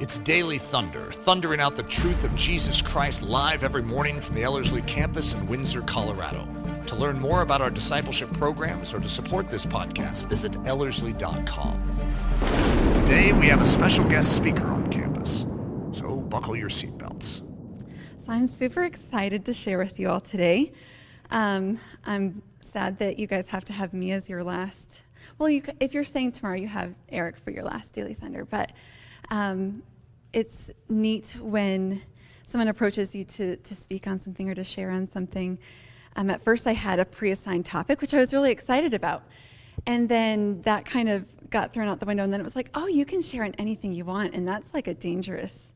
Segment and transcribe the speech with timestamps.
[0.00, 4.42] It's Daily Thunder, thundering out the truth of Jesus Christ live every morning from the
[4.42, 6.48] Ellerslie campus in Windsor, Colorado.
[6.86, 11.80] To learn more about our discipleship programs or to support this podcast, visit Ellerslie.com.
[12.92, 15.46] Today, we have a special guest speaker on campus,
[15.92, 17.42] so buckle your seatbelts.
[18.18, 20.72] So, I'm super excited to share with you all today.
[21.30, 25.02] Um, I'm sad that you guys have to have me as your last.
[25.38, 28.72] Well, you, if you're saying tomorrow, you have Eric for your last Daily Thunder, but
[29.30, 29.82] um,
[30.32, 32.02] it's neat when
[32.46, 35.58] someone approaches you to, to speak on something or to share on something.
[36.16, 39.24] Um, at first, I had a pre assigned topic, which I was really excited about.
[39.86, 42.24] And then that kind of got thrown out the window.
[42.24, 44.34] And then it was like, oh, you can share on anything you want.
[44.34, 45.72] And that's like a dangerous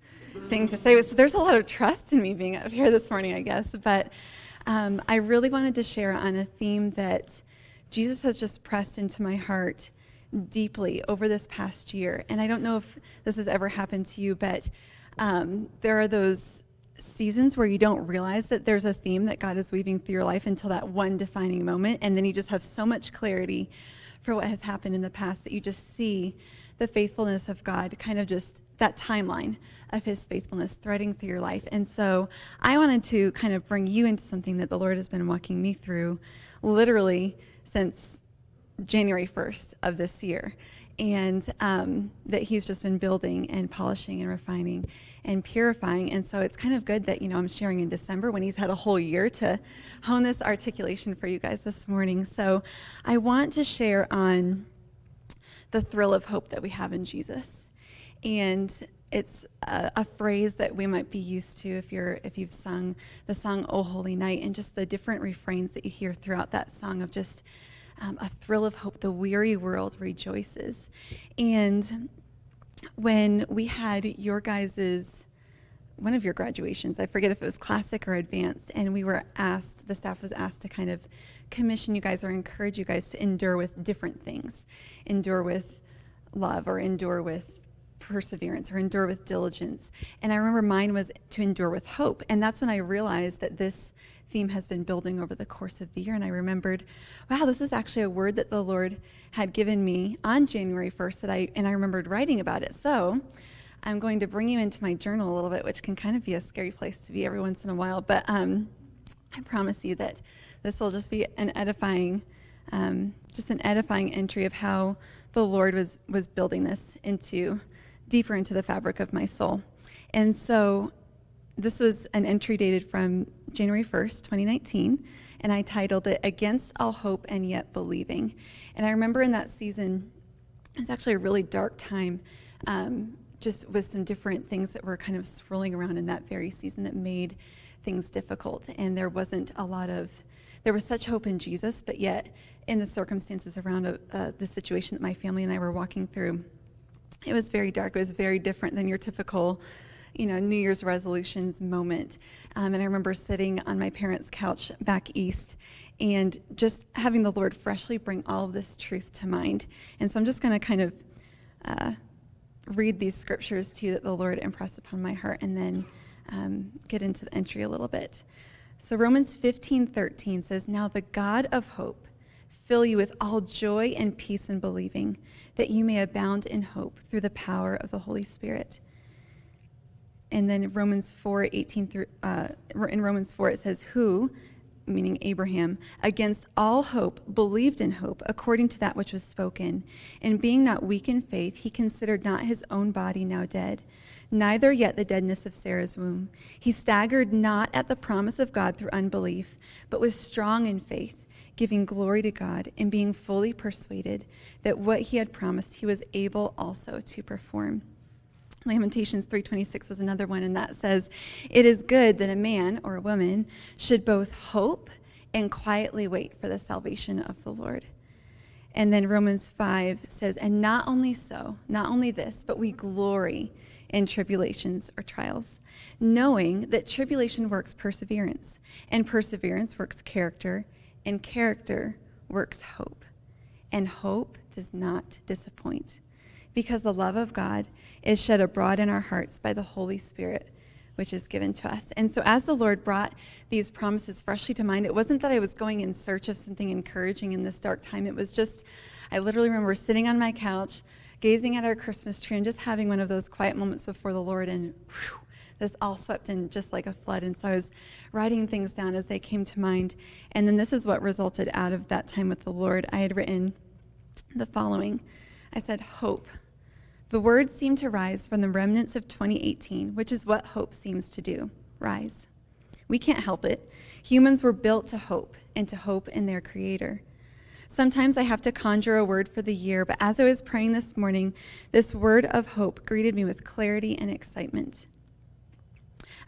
[0.48, 1.00] thing to say.
[1.02, 3.74] So there's a lot of trust in me being up here this morning, I guess.
[3.82, 4.12] But
[4.66, 7.42] um, I really wanted to share on a theme that
[7.90, 9.90] Jesus has just pressed into my heart
[10.50, 12.24] deeply over this past year.
[12.28, 14.68] And I don't know if this has ever happened to you, but
[15.18, 16.62] um, there are those
[16.98, 20.24] seasons where you don't realize that there's a theme that God is weaving through your
[20.24, 21.98] life until that one defining moment.
[22.02, 23.70] And then you just have so much clarity
[24.22, 26.36] for what has happened in the past that you just see
[26.78, 29.56] the faithfulness of God kind of just that timeline
[29.90, 31.62] of his faithfulness threading through your life.
[31.72, 32.28] And so
[32.60, 35.60] I wanted to kind of bring you into something that the Lord has been walking
[35.60, 36.20] me through
[36.62, 37.36] literally
[37.72, 38.20] since
[38.84, 40.54] January 1st of this year.
[40.98, 44.88] And um, that he's just been building and polishing and refining
[45.24, 46.10] and purifying.
[46.10, 48.56] And so it's kind of good that, you know, I'm sharing in December when he's
[48.56, 49.60] had a whole year to
[50.02, 52.26] hone this articulation for you guys this morning.
[52.26, 52.64] So
[53.04, 54.66] I want to share on
[55.70, 57.66] the thrill of hope that we have in Jesus.
[58.24, 58.74] And
[59.10, 62.94] it's a, a, phrase that we might be used to if you're if you've sung
[63.26, 66.74] the song "Oh Holy Night" and just the different refrains that you hear throughout that
[66.74, 67.42] song of just
[68.00, 69.00] um, a thrill of hope.
[69.00, 70.86] The weary world rejoices.
[71.36, 72.08] And
[72.96, 75.24] when we had your guys's
[75.96, 79.24] one of your graduations, I forget if it was classic or advanced, and we were
[79.36, 81.00] asked, the staff was asked to kind of
[81.50, 84.64] commission you guys or encourage you guys to endure with different things,
[85.06, 85.76] endure with
[86.34, 87.58] love or endure with
[87.98, 89.90] perseverance or endure with diligence.
[90.22, 92.22] And I remember mine was to endure with hope.
[92.28, 93.92] And that's when I realized that this
[94.30, 96.14] theme has been building over the course of the year.
[96.14, 96.84] And I remembered,
[97.30, 99.00] wow, this is actually a word that the Lord
[99.32, 102.74] had given me on January 1st that I, and I remembered writing about it.
[102.74, 103.20] So
[103.82, 106.24] I'm going to bring you into my journal a little bit, which can kind of
[106.24, 108.00] be a scary place to be every once in a while.
[108.00, 108.68] But um,
[109.36, 110.16] I promise you that
[110.62, 112.22] this will just be an edifying,
[112.72, 114.96] um, just an edifying entry of how
[115.32, 117.60] the Lord was, was building this into
[118.08, 119.62] deeper into the fabric of my soul.
[120.14, 120.92] And so
[121.56, 125.04] this was an entry dated from January 1st, 2019,
[125.40, 128.34] and I titled it Against All Hope and Yet Believing.
[128.74, 130.10] And I remember in that season,
[130.74, 132.20] it was actually a really dark time,
[132.66, 136.50] um, just with some different things that were kind of swirling around in that very
[136.50, 137.36] season that made
[137.84, 138.68] things difficult.
[138.76, 140.10] And there wasn't a lot of,
[140.64, 142.28] there was such hope in Jesus, but yet
[142.66, 146.06] in the circumstances around uh, uh the situation that my family and I were walking
[146.06, 146.44] through,
[147.24, 147.96] it was very dark.
[147.96, 149.60] It was very different than your typical
[150.14, 152.18] you know, New Year's resolutions moment.
[152.56, 155.56] Um, and I remember sitting on my parents' couch back east
[156.00, 159.66] and just having the Lord freshly bring all of this truth to mind.
[160.00, 160.92] And so I'm just going to kind of
[161.64, 161.92] uh,
[162.66, 165.84] read these scriptures to you that the Lord impressed upon my heart and then
[166.30, 168.22] um, get into the entry a little bit.
[168.78, 172.06] So Romans 15 13 says, Now the God of hope
[172.68, 175.16] fill you with all joy and peace in believing,
[175.56, 178.78] that you may abound in hope through the power of the Holy Spirit.
[180.30, 182.48] And then Romans 4, 18 through, uh,
[182.88, 184.30] in Romans 4, it says, Who,
[184.86, 189.84] meaning Abraham, against all hope, believed in hope, according to that which was spoken.
[190.20, 193.82] And being not weak in faith, he considered not his own body now dead,
[194.30, 196.28] neither yet the deadness of Sarah's womb.
[196.58, 199.56] He staggered not at the promise of God through unbelief,
[199.88, 201.16] but was strong in faith,
[201.56, 204.26] giving glory to God, and being fully persuaded
[204.62, 207.82] that what he had promised he was able also to perform.
[208.64, 211.08] Lamentations 3:26 was another one and that says,
[211.48, 213.46] "It is good that a man or a woman
[213.76, 214.90] should both hope
[215.32, 217.84] and quietly wait for the salvation of the Lord."
[218.74, 223.52] And then Romans 5 says, "And not only so, not only this, but we glory
[223.88, 225.60] in tribulations or trials,
[225.98, 228.58] knowing that tribulation works perseverance,
[228.90, 230.66] and perseverance works character,
[231.04, 231.96] and character
[232.28, 233.04] works hope.
[233.72, 236.00] And hope does not disappoint."
[236.58, 237.68] Because the love of God
[238.02, 240.48] is shed abroad in our hearts by the Holy Spirit,
[240.96, 241.84] which is given to us.
[241.96, 243.14] And so, as the Lord brought
[243.48, 246.70] these promises freshly to mind, it wasn't that I was going in search of something
[246.70, 248.08] encouraging in this dark time.
[248.08, 248.64] It was just,
[249.12, 250.82] I literally remember sitting on my couch,
[251.20, 254.20] gazing at our Christmas tree and just having one of those quiet moments before the
[254.20, 255.20] Lord, and whew,
[255.60, 257.22] this all swept in just like a flood.
[257.22, 257.70] And so I was
[258.10, 259.94] writing things down as they came to mind.
[260.32, 262.84] And then this is what resulted out of that time with the Lord.
[262.90, 263.54] I had written
[264.34, 265.00] the following
[265.52, 266.26] I said, Hope.
[267.10, 271.08] The words seem to rise from the remnants of 2018, which is what hope seems
[271.10, 271.50] to do
[271.80, 272.26] rise.
[272.88, 273.70] We can't help it.
[274.02, 277.02] Humans were built to hope and to hope in their Creator.
[277.70, 280.72] Sometimes I have to conjure a word for the year, but as I was praying
[280.72, 281.34] this morning,
[281.70, 284.86] this word of hope greeted me with clarity and excitement.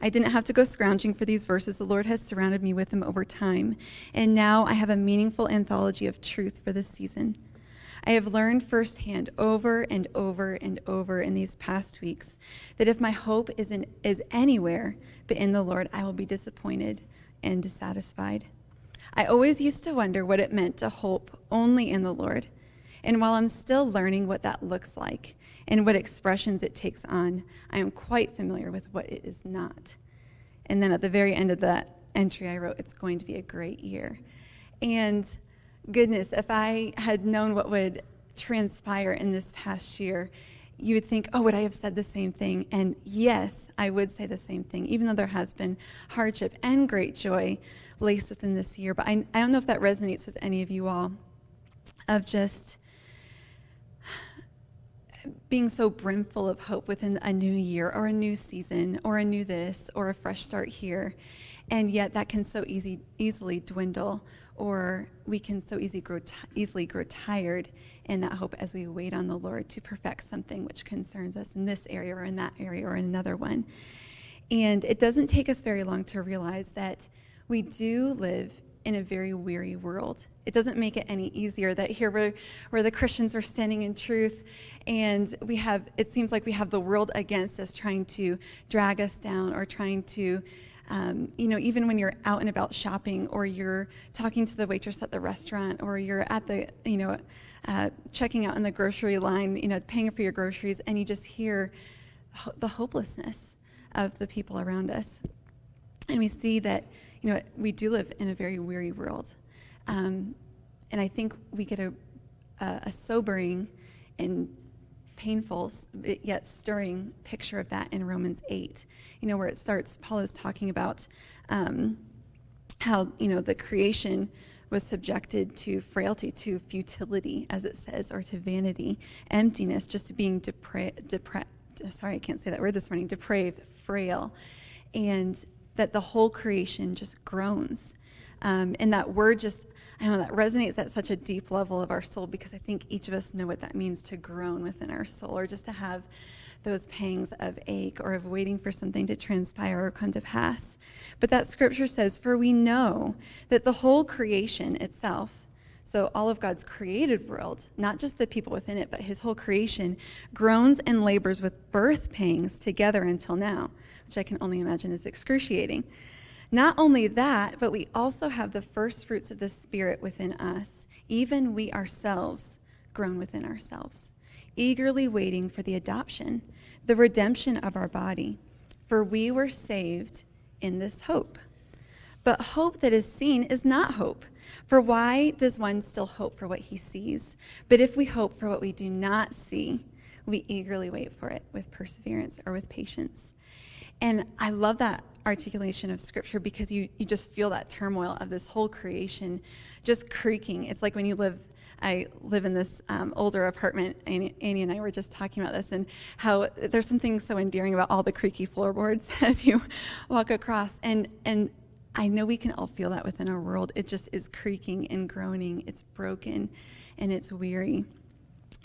[0.00, 1.78] I didn't have to go scrounging for these verses.
[1.78, 3.76] The Lord has surrounded me with them over time.
[4.14, 7.36] And now I have a meaningful anthology of truth for this season.
[8.05, 12.37] I have learned firsthand over and over and over in these past weeks
[12.79, 14.97] that if my hope is, in, is anywhere
[15.31, 17.02] but in the Lord, I will be disappointed
[17.41, 18.47] and dissatisfied.
[19.14, 22.47] I always used to wonder what it meant to hope only in the Lord.
[23.05, 25.37] And while I'm still learning what that looks like
[25.69, 29.94] and what expressions it takes on, I am quite familiar with what it is not.
[30.67, 33.37] And then at the very end of that entry, I wrote, It's going to be
[33.37, 34.19] a great year.
[34.82, 35.26] And
[35.90, 38.02] goodness, if I had known what would
[38.36, 40.30] transpire in this past year,
[40.78, 42.66] you would think, oh, would I have said the same thing?
[42.72, 45.76] And yes, I would say the same thing, even though there has been
[46.08, 47.58] hardship and great joy
[47.98, 48.94] laced within this year.
[48.94, 51.12] But I, I don't know if that resonates with any of you all
[52.08, 52.76] of just
[55.48, 59.24] being so brimful of hope within a new year or a new season or a
[59.24, 61.14] new this or a fresh start here.
[61.70, 64.22] And yet that can so easy, easily dwindle
[64.60, 67.68] or we can so easy grow t- easily grow tired
[68.04, 71.48] in that hope as we wait on the Lord to perfect something which concerns us
[71.54, 73.64] in this area or in that area or in another one.
[74.50, 77.08] And it doesn't take us very long to realize that
[77.48, 78.52] we do live
[78.84, 80.26] in a very weary world.
[80.44, 82.34] It doesn't make it any easier that here where,
[82.68, 84.42] where the Christians are standing in truth
[84.86, 89.00] and we have, it seems like we have the world against us trying to drag
[89.00, 90.42] us down or trying to,
[90.90, 94.66] um, you know, even when you're out and about shopping or you're talking to the
[94.66, 97.16] waitress at the restaurant or you're at the, you know,
[97.69, 101.04] uh, checking out in the grocery line, you know, paying for your groceries, and you
[101.04, 101.70] just hear
[102.32, 103.54] ho- the hopelessness
[103.94, 105.20] of the people around us.
[106.08, 106.87] And we see that,
[107.22, 109.26] you know, we do live in a very weary world.
[109.87, 110.34] Um,
[110.90, 111.92] and I think we get a,
[112.60, 113.69] a, a sobering
[114.19, 114.48] and
[115.20, 115.70] painful
[116.22, 118.87] yet stirring picture of that in Romans 8.
[119.20, 121.06] You know, where it starts, Paul is talking about
[121.50, 121.99] um,
[122.81, 124.31] how, you know, the creation
[124.70, 128.99] was subjected to frailty, to futility, as it says, or to vanity,
[129.31, 131.44] emptiness, just to being depraved, depra-
[131.90, 134.32] sorry, I can't say that word this morning, depraved, frail,
[134.94, 135.38] and
[135.76, 137.93] that the whole creation just groans.
[138.40, 139.66] Um, and that word just
[140.00, 142.85] I know that resonates at such a deep level of our soul because I think
[142.88, 145.73] each of us know what that means to groan within our soul or just to
[145.73, 146.02] have
[146.62, 150.79] those pangs of ache or of waiting for something to transpire or come to pass.
[151.19, 153.14] But that scripture says, For we know
[153.50, 155.31] that the whole creation itself,
[155.85, 159.35] so all of God's created world, not just the people within it, but his whole
[159.35, 159.99] creation,
[160.32, 163.70] groans and labors with birth pangs together until now,
[164.06, 165.85] which I can only imagine is excruciating.
[166.52, 170.87] Not only that, but we also have the first fruits of the Spirit within us,
[171.08, 172.58] even we ourselves
[172.93, 174.11] groan within ourselves,
[174.56, 176.43] eagerly waiting for the adoption,
[176.87, 178.38] the redemption of our body.
[178.88, 180.25] For we were saved
[180.61, 181.38] in this hope.
[182.25, 184.25] But hope that is seen is not hope.
[184.66, 187.37] For why does one still hope for what he sees?
[187.69, 189.85] But if we hope for what we do not see,
[190.26, 193.33] we eagerly wait for it with perseverance or with patience.
[194.00, 198.30] And I love that articulation of scripture because you, you just feel that turmoil of
[198.30, 199.40] this whole creation
[199.82, 200.64] just creaking.
[200.64, 201.38] It's like when you live,
[201.82, 203.96] I live in this um, older apartment.
[204.06, 205.86] Annie, Annie, and I were just talking about this and
[206.16, 209.62] how there's something so endearing about all the creaky floorboards as you
[210.08, 210.70] walk across.
[210.82, 211.50] And, and
[211.94, 213.72] I know we can all feel that within our world.
[213.74, 216.48] It just is creaking and groaning, it's broken
[216.98, 217.84] and it's weary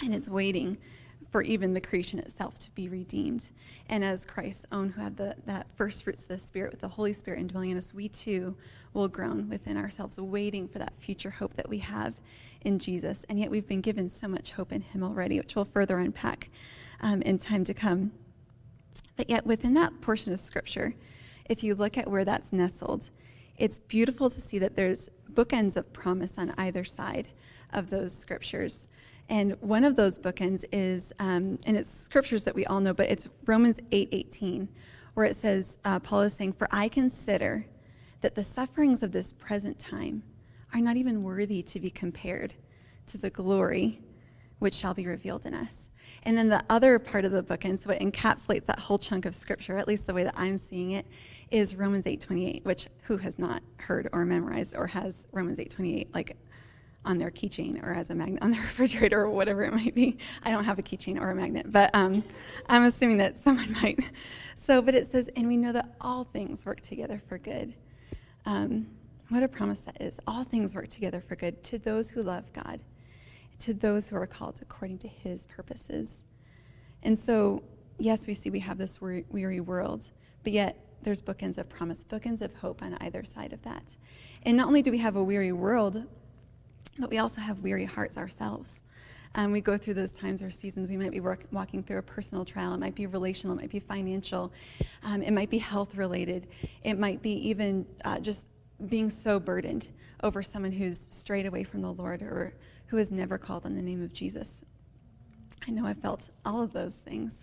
[0.01, 0.77] and it's waiting
[1.32, 3.50] for even the creation itself to be redeemed.
[3.89, 6.88] And as Christ's own, who had the, that first fruits of the Spirit with the
[6.88, 8.55] Holy Spirit indwelling in us, we too
[8.94, 12.13] will groan within ourselves, waiting for that future hope that we have
[12.62, 13.25] in Jesus.
[13.29, 16.50] And yet we've been given so much hope in Him already, which we'll further unpack
[17.01, 18.12] um, in time to come.
[19.17, 20.94] But yet, within that portion of Scripture,
[21.46, 23.10] if you look at where that's nestled,
[23.58, 27.29] it's beautiful to see that there's bookends of promise on either side
[27.72, 28.88] of those scriptures.
[29.29, 33.10] And one of those bookends is, um, and it's scriptures that we all know, but
[33.10, 34.70] it's Romans 8 18,
[35.15, 37.65] where it says, uh, Paul is saying, For I consider
[38.22, 40.24] that the sufferings of this present time
[40.74, 42.53] are not even worthy to be compared
[43.08, 44.01] to the glory
[44.60, 45.89] which shall be revealed in us.
[46.24, 49.25] And then the other part of the book, and so it encapsulates that whole chunk
[49.25, 51.05] of scripture, at least the way that I'm seeing it,
[51.51, 56.36] is Romans 8:28, which who has not heard or memorized or has Romans 8:28 like
[57.05, 60.17] on their keychain or as a magnet on their refrigerator or whatever it might be.
[60.43, 62.24] I don't have a keychain or a magnet, but um,
[62.67, 64.00] I'm assuming that someone might.
[64.65, 67.74] So, but it says, and we know that all things work together for good.
[68.45, 68.88] Um,
[69.29, 70.19] what a promise that is.
[70.27, 72.79] All things work together for good to those who love God,
[73.59, 76.24] to those who are called according to his purposes.
[77.03, 77.63] And so,
[77.97, 80.09] yes, we see we have this weary world,
[80.43, 83.83] but yet there's bookends of promise, bookends of hope on either side of that.
[84.43, 86.03] And not only do we have a weary world,
[86.98, 88.82] but we also have weary hearts ourselves.
[89.36, 90.90] Um, we go through those times or seasons.
[90.90, 92.74] We might be work, walking through a personal trial.
[92.74, 93.58] It might be relational.
[93.58, 94.54] It might be financial.
[95.04, 96.48] Um, it might be health related.
[96.84, 98.48] It might be even uh, just
[98.88, 99.90] being so burdened
[100.24, 102.54] over someone who's strayed away from the Lord or
[102.88, 104.64] who has never called on the name of Jesus.
[105.68, 107.34] I know I felt all of those things.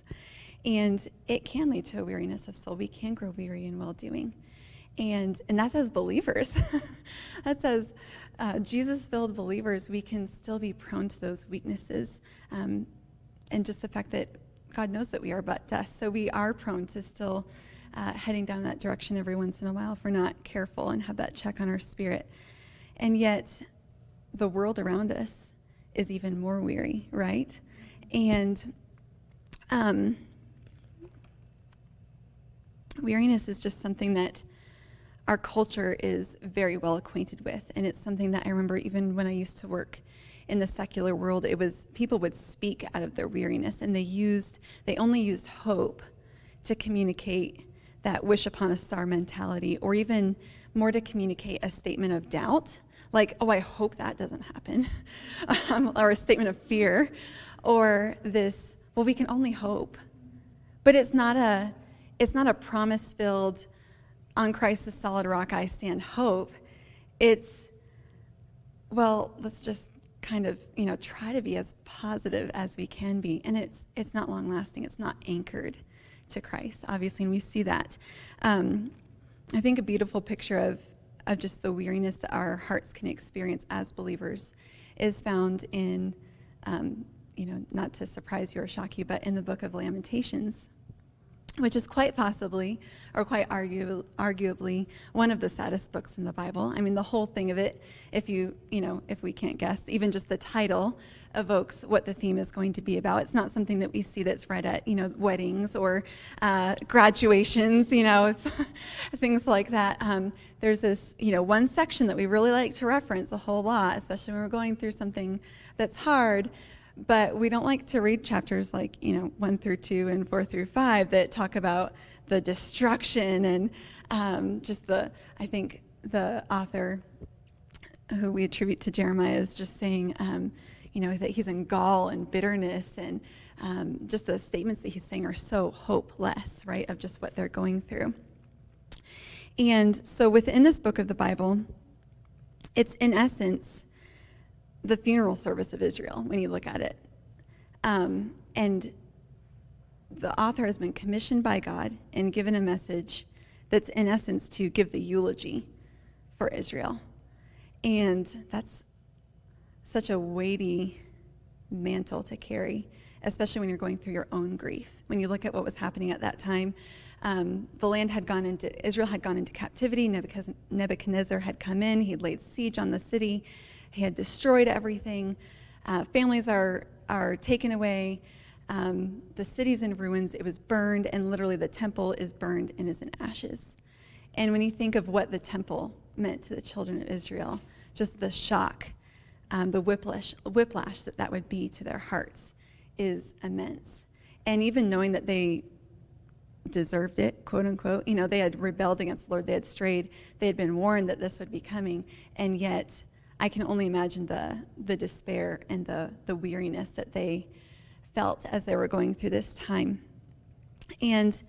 [0.65, 2.77] And it can lead to a weariness of soul.
[2.77, 4.33] We can grow weary in well doing.
[4.99, 6.53] And, and that's as believers.
[7.45, 7.87] that's as
[8.39, 12.21] uh, Jesus filled believers, we can still be prone to those weaknesses.
[12.51, 12.87] Um,
[13.51, 14.29] and just the fact that
[14.75, 15.99] God knows that we are but dust.
[15.99, 17.47] So we are prone to still
[17.95, 21.03] uh, heading down that direction every once in a while if we're not careful and
[21.03, 22.27] have that check on our spirit.
[22.97, 23.63] And yet,
[24.35, 25.49] the world around us
[25.95, 27.59] is even more weary, right?
[28.13, 28.73] And
[29.71, 30.17] um,
[33.01, 34.43] weariness is just something that
[35.33, 37.63] our culture is very well acquainted with.
[37.75, 39.99] And it's something that I remember even when I used to work
[40.49, 44.03] in the secular world, it was people would speak out of their weariness and they
[44.03, 46.03] used, they only used hope
[46.65, 47.67] to communicate
[48.03, 50.37] that wish upon a star mentality or even
[50.75, 52.79] more to communicate a statement of doubt
[53.13, 54.87] like oh i hope that doesn't happen
[55.71, 57.11] um, or a statement of fear
[57.63, 58.59] or this
[58.95, 59.97] well we can only hope
[60.85, 61.73] but it's not a
[62.19, 63.67] it's not a promise filled
[64.37, 66.53] on Christ the solid rock I stand hope.
[67.21, 67.69] It's,
[68.91, 69.91] well, let's just
[70.23, 73.43] kind of, you know, try to be as positive as we can be.
[73.45, 75.77] And it's, it's not long lasting, it's not anchored
[76.31, 77.99] to Christ, obviously, and we see that.
[78.43, 78.91] Um,
[79.55, 80.81] I think a beautiful picture of,
[81.27, 84.53] of just the weariness that our hearts can experience as believers
[84.97, 86.15] is found in,
[86.65, 87.05] um,
[87.37, 90.69] you know, not to surprise you or shock you, but in the book of Lamentations
[91.59, 92.81] which is quite possibly,
[93.15, 96.73] or quite argu- arguably, one of the saddest books in the Bible.
[96.75, 97.81] I mean, the whole thing of it,
[98.11, 100.99] if you, you know, if we can't guess, even just the title
[101.35, 103.23] evokes what the theme is going to be about.
[103.23, 106.05] It's not something that we see that's read at, you know, weddings or
[106.41, 108.35] uh, graduations, you know,
[109.19, 109.97] things like that.
[110.01, 113.63] Um, there's this, you know, one section that we really like to reference a whole
[113.63, 115.41] lot, especially when we're going through something
[115.77, 116.51] that's hard.
[116.97, 120.45] But we don't like to read chapters like, you know, 1 through 2 and 4
[120.45, 121.95] through 5 that talk about
[122.27, 123.71] the destruction and
[124.11, 127.01] um, just the, I think the author
[128.21, 130.53] who we attribute to Jeremiah is just saying, um,
[130.93, 133.21] you know, that he's in gall and bitterness and
[133.63, 137.49] um, just the statements that he's saying are so hopeless, right, of just what they're
[137.49, 138.13] going through.
[139.59, 141.61] And so within this book of the Bible,
[142.75, 143.85] it's in essence
[144.85, 146.97] the funeral service of Israel when you look at it.
[147.85, 148.93] Um, and
[150.11, 153.27] the author has been commissioned by God and given a message
[153.71, 155.67] that's, in essence, to give the eulogy
[156.37, 157.01] for Israel.
[157.85, 158.85] And that's
[159.85, 161.01] such a weighty
[161.71, 162.89] mantle to carry,
[163.23, 164.89] especially when you're going through your own grief.
[165.07, 166.75] When you look at what was happening at that time,
[167.23, 170.09] um, the land had gone into, Israel had gone into captivity.
[170.09, 173.45] Nebuchadnezzar had come in, he had laid siege on the city.
[173.93, 175.37] He had destroyed everything.
[175.87, 178.21] Uh, families are, are taken away.
[178.69, 180.35] Um, the city's in ruins.
[180.35, 183.77] It was burned, and literally the temple is burned and is in ashes.
[184.35, 187.61] And when you think of what the temple meant to the children of Israel,
[187.95, 188.89] just the shock,
[189.51, 192.55] um, the whiplash, whiplash that that would be to their hearts
[192.97, 194.03] is immense.
[194.47, 195.65] And even knowing that they
[196.71, 200.09] deserved it, quote unquote, you know, they had rebelled against the Lord, they had strayed,
[200.39, 202.05] they had been warned that this would be coming,
[202.37, 203.05] and yet
[203.41, 207.47] I can only imagine the, the despair and the, the weariness that they
[208.15, 210.01] felt as they were going through this time.
[211.01, 211.41] And,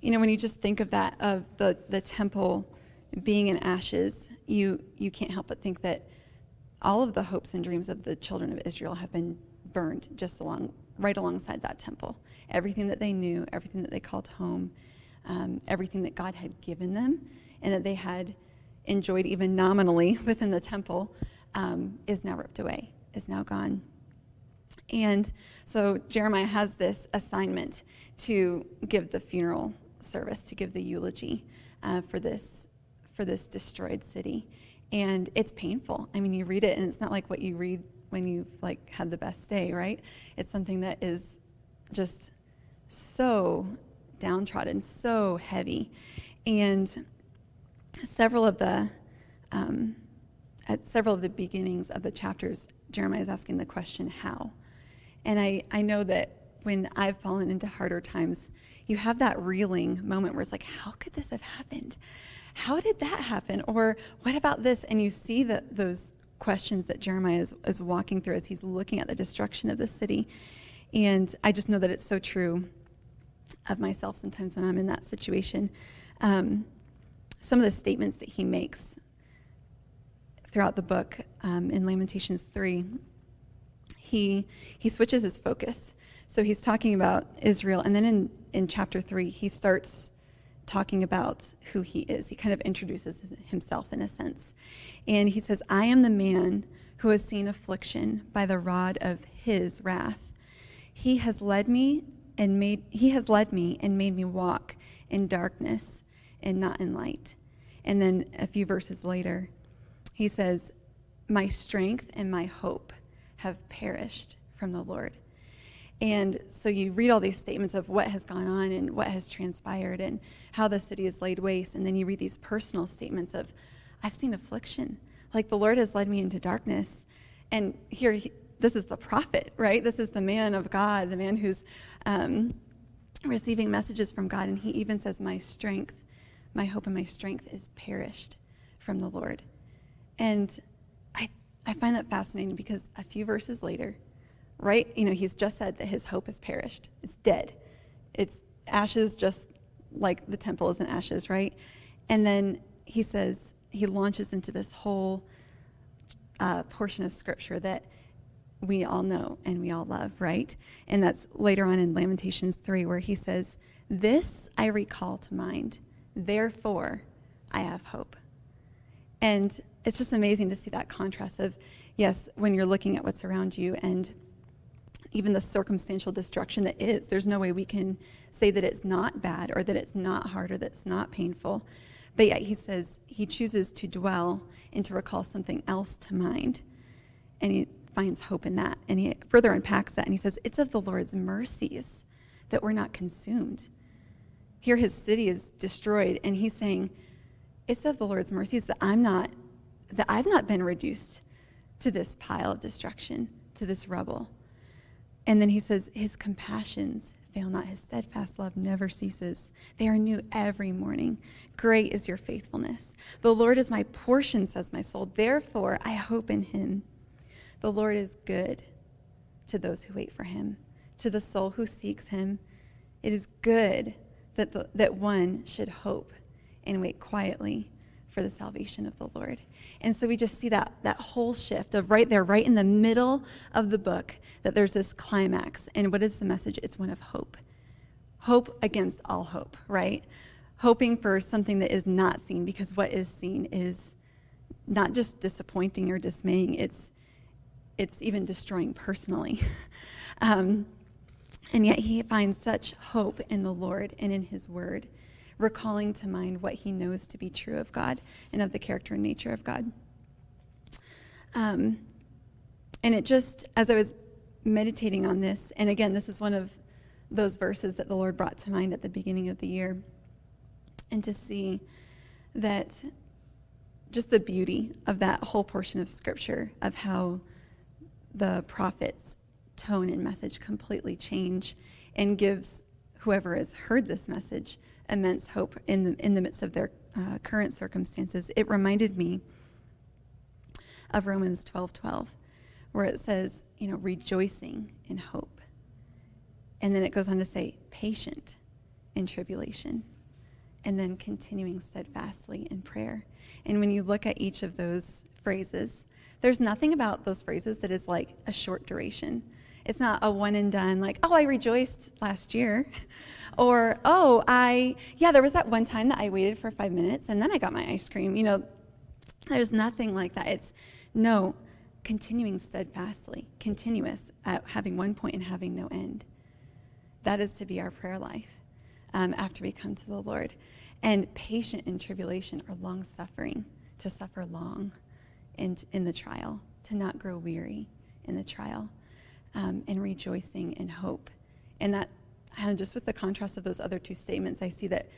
[0.00, 2.66] you know, when you just think of that, of the, the temple
[3.22, 6.08] being in ashes, you, you can't help but think that
[6.82, 9.38] all of the hopes and dreams of the children of Israel have been
[9.72, 12.16] burned just along, right alongside that temple.
[12.50, 14.70] Everything that they knew, everything that they called home,
[15.26, 17.20] um, everything that God had given them,
[17.62, 18.34] and that they had
[18.86, 21.10] enjoyed even nominally within the temple
[21.54, 23.82] um, is now ripped away, is now gone.
[24.90, 25.32] And
[25.64, 27.84] so Jeremiah has this assignment
[28.18, 31.44] to give the funeral service, to give the eulogy
[31.82, 32.68] uh, for this
[33.14, 34.48] for this destroyed city,
[34.90, 36.08] and it's painful.
[36.14, 38.90] I mean, you read it, and it's not like what you read when you've like
[38.90, 40.00] had the best day, right?
[40.36, 41.22] It's something that is
[41.92, 42.32] just
[42.88, 43.66] so
[44.18, 45.92] downtrodden, so heavy,
[46.44, 47.04] and
[48.08, 48.88] several of the
[49.52, 49.96] um,
[50.68, 54.50] at several of the beginnings of the chapters, Jeremiah is asking the question, how?
[55.24, 58.48] And I, I know that when I've fallen into harder times,
[58.86, 61.96] you have that reeling moment where it's like, how could this have happened?
[62.54, 63.62] How did that happen?
[63.66, 64.84] Or what about this?
[64.84, 69.00] And you see that those questions that Jeremiah is, is walking through as he's looking
[69.00, 70.28] at the destruction of the city.
[70.92, 72.68] And I just know that it's so true
[73.68, 75.70] of myself sometimes when I'm in that situation.
[76.20, 76.64] Um,
[77.44, 78.96] some of the statements that he makes
[80.50, 82.86] throughout the book um, in Lamentations 3,
[83.98, 84.46] he,
[84.78, 85.92] he switches his focus.
[86.26, 90.10] So he's talking about Israel, and then in, in chapter 3, he starts
[90.64, 92.28] talking about who he is.
[92.28, 94.54] He kind of introduces himself in a sense.
[95.06, 96.64] And he says, I am the man
[96.98, 100.30] who has seen affliction by the rod of his wrath.
[100.90, 102.04] He has led me
[102.38, 104.76] and made he has led me and made me walk
[105.10, 106.03] in darkness
[106.44, 107.34] and not in light.
[107.84, 109.50] And then a few verses later,
[110.12, 110.70] he says,
[111.28, 112.92] My strength and my hope
[113.36, 115.12] have perished from the Lord.
[116.00, 119.30] And so you read all these statements of what has gone on and what has
[119.30, 120.20] transpired and
[120.52, 121.74] how the city is laid waste.
[121.74, 123.52] And then you read these personal statements of,
[124.02, 124.98] I've seen affliction.
[125.32, 127.06] Like the Lord has led me into darkness.
[127.52, 129.82] And here, he, this is the prophet, right?
[129.82, 131.64] This is the man of God, the man who's
[132.06, 132.54] um,
[133.24, 134.48] receiving messages from God.
[134.48, 135.94] And he even says, My strength,
[136.54, 138.36] my hope and my strength is perished
[138.78, 139.42] from the Lord.
[140.18, 140.58] And
[141.14, 141.28] I,
[141.66, 143.96] I find that fascinating because a few verses later,
[144.58, 146.88] right, you know, he's just said that his hope has perished.
[147.02, 147.52] It's dead.
[148.14, 149.44] It's ashes just
[149.96, 151.52] like the temple is in ashes, right?
[152.08, 155.24] And then he says, he launches into this whole
[156.40, 157.84] uh, portion of scripture that
[158.60, 160.54] we all know and we all love, right?
[160.88, 163.56] And that's later on in Lamentations 3, where he says,
[163.90, 165.78] This I recall to mind,
[166.16, 167.02] therefore
[167.50, 168.16] I have hope.
[169.20, 171.56] And it's just amazing to see that contrast of,
[171.96, 174.10] yes, when you're looking at what's around you and
[175.12, 177.96] even the circumstantial destruction that is, there's no way we can
[178.32, 181.64] say that it's not bad or that it's not hard or that it's not painful.
[182.16, 186.60] But yet he says he chooses to dwell and to recall something else to mind.
[187.40, 188.78] And he finds hope in that.
[188.88, 192.04] And he further unpacks that and he says, It's of the Lord's mercies
[192.50, 193.68] that we're not consumed.
[194.64, 196.88] Here his city is destroyed, and he's saying,
[197.68, 199.28] It's of the Lord's mercies that I'm not,
[199.92, 201.20] that I've not been reduced
[201.80, 204.26] to this pile of destruction, to this rubble.
[205.26, 209.52] And then he says, His compassions fail not, his steadfast love never ceases.
[209.76, 211.18] They are new every morning.
[211.58, 212.94] Great is your faithfulness.
[213.20, 215.10] The Lord is my portion, says my soul.
[215.14, 216.84] Therefore, I hope in him.
[217.60, 218.62] The Lord is good
[219.48, 220.56] to those who wait for him,
[221.00, 222.38] to the soul who seeks him.
[223.02, 223.92] It is good
[224.36, 226.12] that, the, that one should hope
[226.64, 227.70] and wait quietly
[228.10, 229.38] for the salvation of the Lord.
[229.80, 232.64] And so we just see that, that whole shift of right there, right in the
[232.64, 235.68] middle of the book, that there's this climax.
[235.74, 236.58] And what is the message?
[236.62, 237.36] It's one of hope.
[238.18, 240.04] Hope against all hope, right?
[240.58, 243.94] Hoping for something that is not seen, because what is seen is
[244.66, 246.92] not just disappointing or dismaying, it's,
[247.76, 249.42] it's even destroying personally.
[250.22, 250.64] um,
[251.52, 254.86] and yet he finds such hope in the Lord and in his word
[255.38, 258.00] recalling to mind what he knows to be true of God
[258.32, 259.70] and of the character and nature of God.
[261.34, 261.78] Um,
[262.82, 263.94] and it just, as I was
[264.44, 266.50] meditating on this, and again, this is one of
[267.10, 269.76] those verses that the Lord brought to mind at the beginning of the year,
[270.90, 271.60] and to see
[272.34, 272.84] that
[273.90, 277.20] just the beauty of that whole portion of Scripture, of how
[278.14, 279.16] the prophet's
[279.56, 281.56] tone and message completely change
[281.96, 282.62] and gives
[282.98, 287.18] whoever has heard this message immense hope in the, in the midst of their uh,
[287.22, 288.30] current circumstances.
[288.36, 289.20] It reminded me
[290.90, 292.08] of Romans 12 12,
[292.72, 295.40] where it says, you know, rejoicing in hope.
[296.60, 298.36] And then it goes on to say, patient
[298.94, 299.82] in tribulation,
[300.64, 303.04] and then continuing steadfastly in prayer.
[303.44, 305.84] And when you look at each of those phrases,
[306.20, 309.22] there's nothing about those phrases that is like a short duration.
[309.64, 312.66] It's not a one and done, like, oh, I rejoiced last year.
[313.36, 317.06] Or, oh, I, yeah, there was that one time that I waited for five minutes
[317.08, 318.14] and then I got my ice cream.
[318.14, 318.44] You know,
[319.28, 320.28] there's nothing like that.
[320.28, 320.52] It's,
[320.94, 321.34] no,
[321.82, 326.04] continuing steadfastly, continuous, at having one point and having no end.
[327.02, 328.28] That is to be our prayer life
[328.94, 330.34] um, after we come to the Lord.
[330.82, 333.44] And patient in tribulation or long suffering,
[333.80, 334.72] to suffer long
[335.38, 337.66] in, in the trial, to not grow weary
[338.04, 338.68] in the trial,
[339.34, 341.10] um, and rejoicing in hope.
[341.60, 341.88] And that,
[342.38, 344.88] of just with the contrast of those other two statements, I see that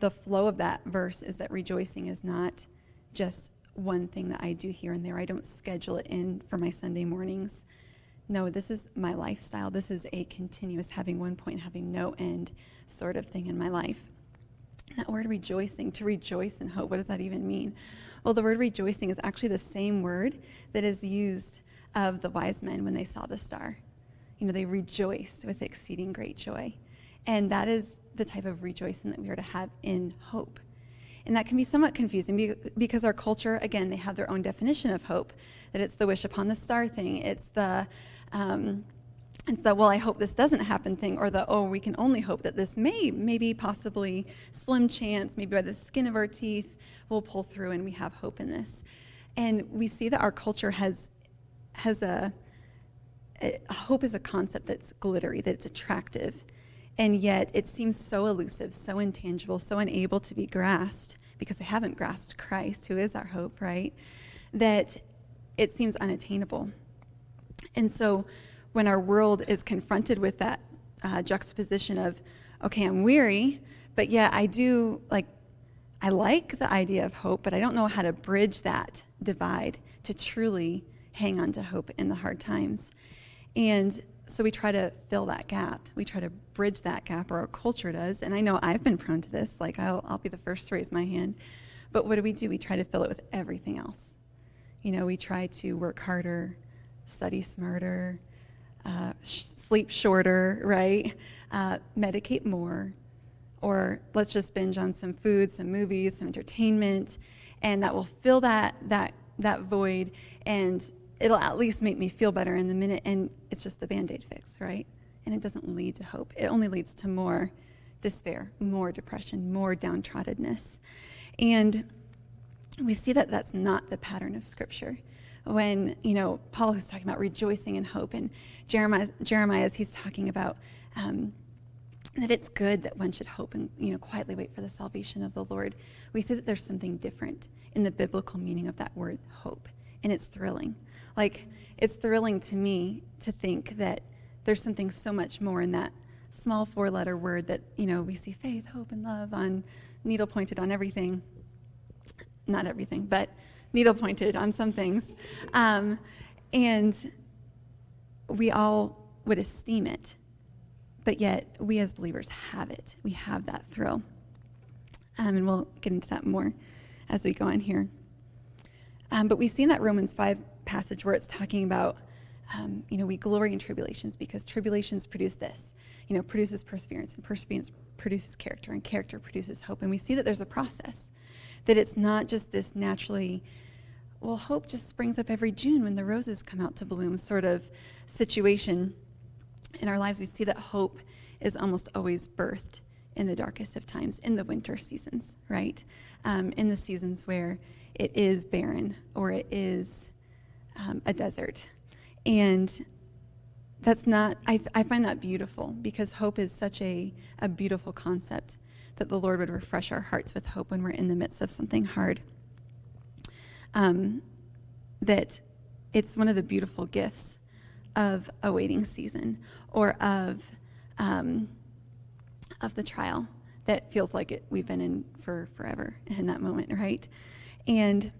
[0.00, 2.64] the flow of that verse is that rejoicing is not
[3.12, 5.18] just one thing that I do here and there.
[5.18, 7.64] I don't schedule it in for my Sunday mornings.
[8.28, 9.70] No, this is my lifestyle.
[9.70, 12.52] This is a continuous having one point, having no end
[12.86, 14.02] sort of thing in my life.
[14.96, 17.74] That word rejoicing, to rejoice in hope, what does that even mean?
[18.22, 20.38] Well, the word rejoicing is actually the same word
[20.72, 21.60] that is used
[21.94, 23.78] of the wise men when they saw the star.
[24.38, 26.74] You know, they rejoiced with exceeding great joy.
[27.26, 30.58] And that is the type of rejoicing that we are to have in hope.
[31.26, 34.92] And that can be somewhat confusing because our culture, again, they have their own definition
[34.92, 35.32] of hope.
[35.72, 37.18] That it's the wish upon the star thing.
[37.18, 37.86] It's the,
[38.32, 38.84] um,
[39.48, 42.20] it's the well, I hope this doesn't happen thing, or the oh, we can only
[42.20, 46.74] hope that this may, maybe possibly slim chance, maybe by the skin of our teeth,
[47.08, 48.82] we'll pull through and we have hope in this.
[49.36, 51.08] And we see that our culture has
[51.74, 52.32] has a,
[53.40, 56.44] a hope is a concept that's glittery, that it's attractive
[56.98, 61.64] and yet it seems so elusive, so intangible, so unable to be grasped because they
[61.64, 63.92] haven't grasped Christ, who is our hope, right?
[64.52, 64.96] That
[65.56, 66.70] it seems unattainable.
[67.74, 68.24] And so
[68.72, 70.60] when our world is confronted with that
[71.02, 72.22] uh, juxtaposition of,
[72.62, 73.60] okay, I'm weary,
[73.96, 75.26] but yeah, I do like,
[76.00, 79.78] I like the idea of hope, but I don't know how to bridge that divide
[80.04, 80.84] to truly
[81.14, 82.90] hang on to hope in the hard times.
[83.56, 85.88] And so we try to fill that gap.
[85.94, 88.22] We try to bridge that gap, or our culture does.
[88.22, 89.54] And I know I've been prone to this.
[89.60, 91.36] Like, I'll, I'll be the first to raise my hand.
[91.92, 92.48] But what do we do?
[92.48, 94.16] We try to fill it with everything else.
[94.82, 96.56] You know, we try to work harder,
[97.06, 98.18] study smarter,
[98.84, 101.14] uh, sh- sleep shorter, right?
[101.52, 102.92] Uh, medicate more.
[103.62, 107.18] Or let's just binge on some food, some movies, some entertainment,
[107.62, 110.10] and that will fill that, that, that void
[110.44, 110.82] and
[111.24, 114.12] it'll at least make me feel better in the minute, and it's just the band
[114.12, 114.86] aid fix, right?
[115.24, 116.34] And it doesn't lead to hope.
[116.36, 117.50] It only leads to more
[118.02, 120.76] despair, more depression, more downtroddenness.
[121.38, 121.84] And
[122.78, 124.98] we see that that's not the pattern of Scripture.
[125.44, 128.28] When, you know, Paul was talking about rejoicing in hope, and
[128.68, 130.58] Jeremiah, Jeremiah he's talking about
[130.94, 131.32] um,
[132.18, 135.22] that it's good that one should hope and, you know, quietly wait for the salvation
[135.22, 135.74] of the Lord,
[136.12, 139.70] we see that there's something different in the biblical meaning of that word hope,
[140.02, 140.76] and it's thrilling.
[141.16, 141.46] Like,
[141.78, 144.00] it's thrilling to me to think that
[144.44, 145.92] there's something so much more in that
[146.38, 149.64] small four letter word that, you know, we see faith, hope, and love on
[150.04, 151.22] needle pointed on everything.
[152.46, 153.30] Not everything, but
[153.72, 155.14] needle pointed on some things.
[155.54, 155.98] Um,
[156.52, 157.12] and
[158.28, 160.14] we all would esteem it,
[161.04, 162.96] but yet we as believers have it.
[163.02, 164.02] We have that thrill.
[165.16, 166.52] Um, and we'll get into that more
[167.08, 167.88] as we go on here.
[169.10, 171.96] Um, but we see in that Romans 5 passage where it's talking about,
[172.54, 175.72] um, you know, we glory in tribulations because tribulations produce this,
[176.08, 179.82] you know, produces perseverance, and perseverance produces character, and character produces hope.
[179.82, 181.04] And we see that there's a process,
[181.66, 183.42] that it's not just this naturally,
[184.20, 187.44] well, hope just springs up every June when the roses come out to bloom sort
[187.44, 187.68] of
[188.06, 188.94] situation
[189.80, 190.18] in our lives.
[190.18, 190.98] We see that hope
[191.40, 192.80] is almost always birthed
[193.16, 195.82] in the darkest of times, in the winter seasons, right?
[196.24, 197.58] Um, in the seasons where
[197.94, 200.06] it is barren or it is
[200.76, 201.66] um, a desert.
[202.26, 202.84] And
[203.80, 208.56] that's not, I, I find that beautiful because hope is such a, a beautiful concept
[208.96, 211.50] that the Lord would refresh our hearts with hope when we're in the midst of
[211.50, 212.20] something hard.
[213.74, 214.22] Um,
[215.02, 215.40] that
[215.92, 217.38] it's one of the beautiful gifts
[217.96, 219.38] of a waiting season
[219.72, 220.40] or of,
[220.98, 221.48] um,
[222.60, 223.26] of the trial
[223.66, 227.06] that feels like it, we've been in for forever in that moment, right?
[227.66, 228.10] And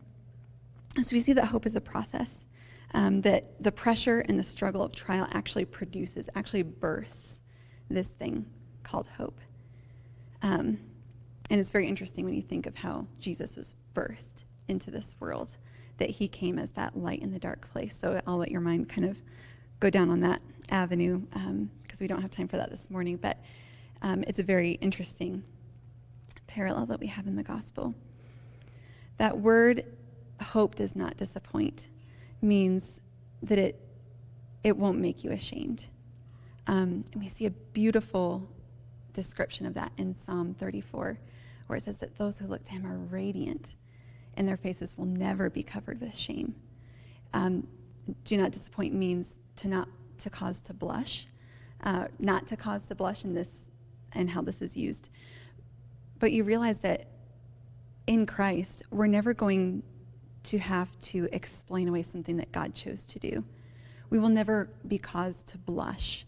[1.02, 2.44] so we see that hope is a process,
[2.92, 7.40] um, that the pressure and the struggle of trial actually produces, actually births
[7.90, 8.46] this thing
[8.83, 9.40] called hope.
[10.42, 10.78] Um,
[11.50, 15.57] and it's very interesting when you think of how Jesus was birthed into this world,
[15.98, 17.94] that he came as that light in the dark place.
[18.00, 19.20] So I'll let your mind kind of
[19.80, 23.16] go down on that avenue because um, we don't have time for that this morning.
[23.16, 23.38] But
[24.02, 25.42] um, it's a very interesting
[26.46, 27.94] parallel that we have in the gospel.
[29.18, 29.85] That word,
[30.42, 31.88] hope does not disappoint,
[32.42, 33.01] means
[33.42, 33.81] that it,
[34.62, 35.87] it won't make you ashamed.
[36.66, 38.49] Um, and we see a beautiful
[39.12, 41.18] description of that in Psalm 34,
[41.66, 43.75] where it says that those who look to him are radiant,
[44.37, 46.55] and their faces will never be covered with shame.
[47.33, 47.66] Um,
[48.25, 51.27] do not disappoint means to not to cause to blush,
[51.83, 53.68] uh, not to cause to blush in this
[54.12, 55.11] and how this is used.
[56.18, 57.09] But you realize that
[58.07, 59.83] in Christ, we're never going
[60.44, 63.44] to have to explain away something that God chose to do.
[64.11, 66.26] We will never be caused to blush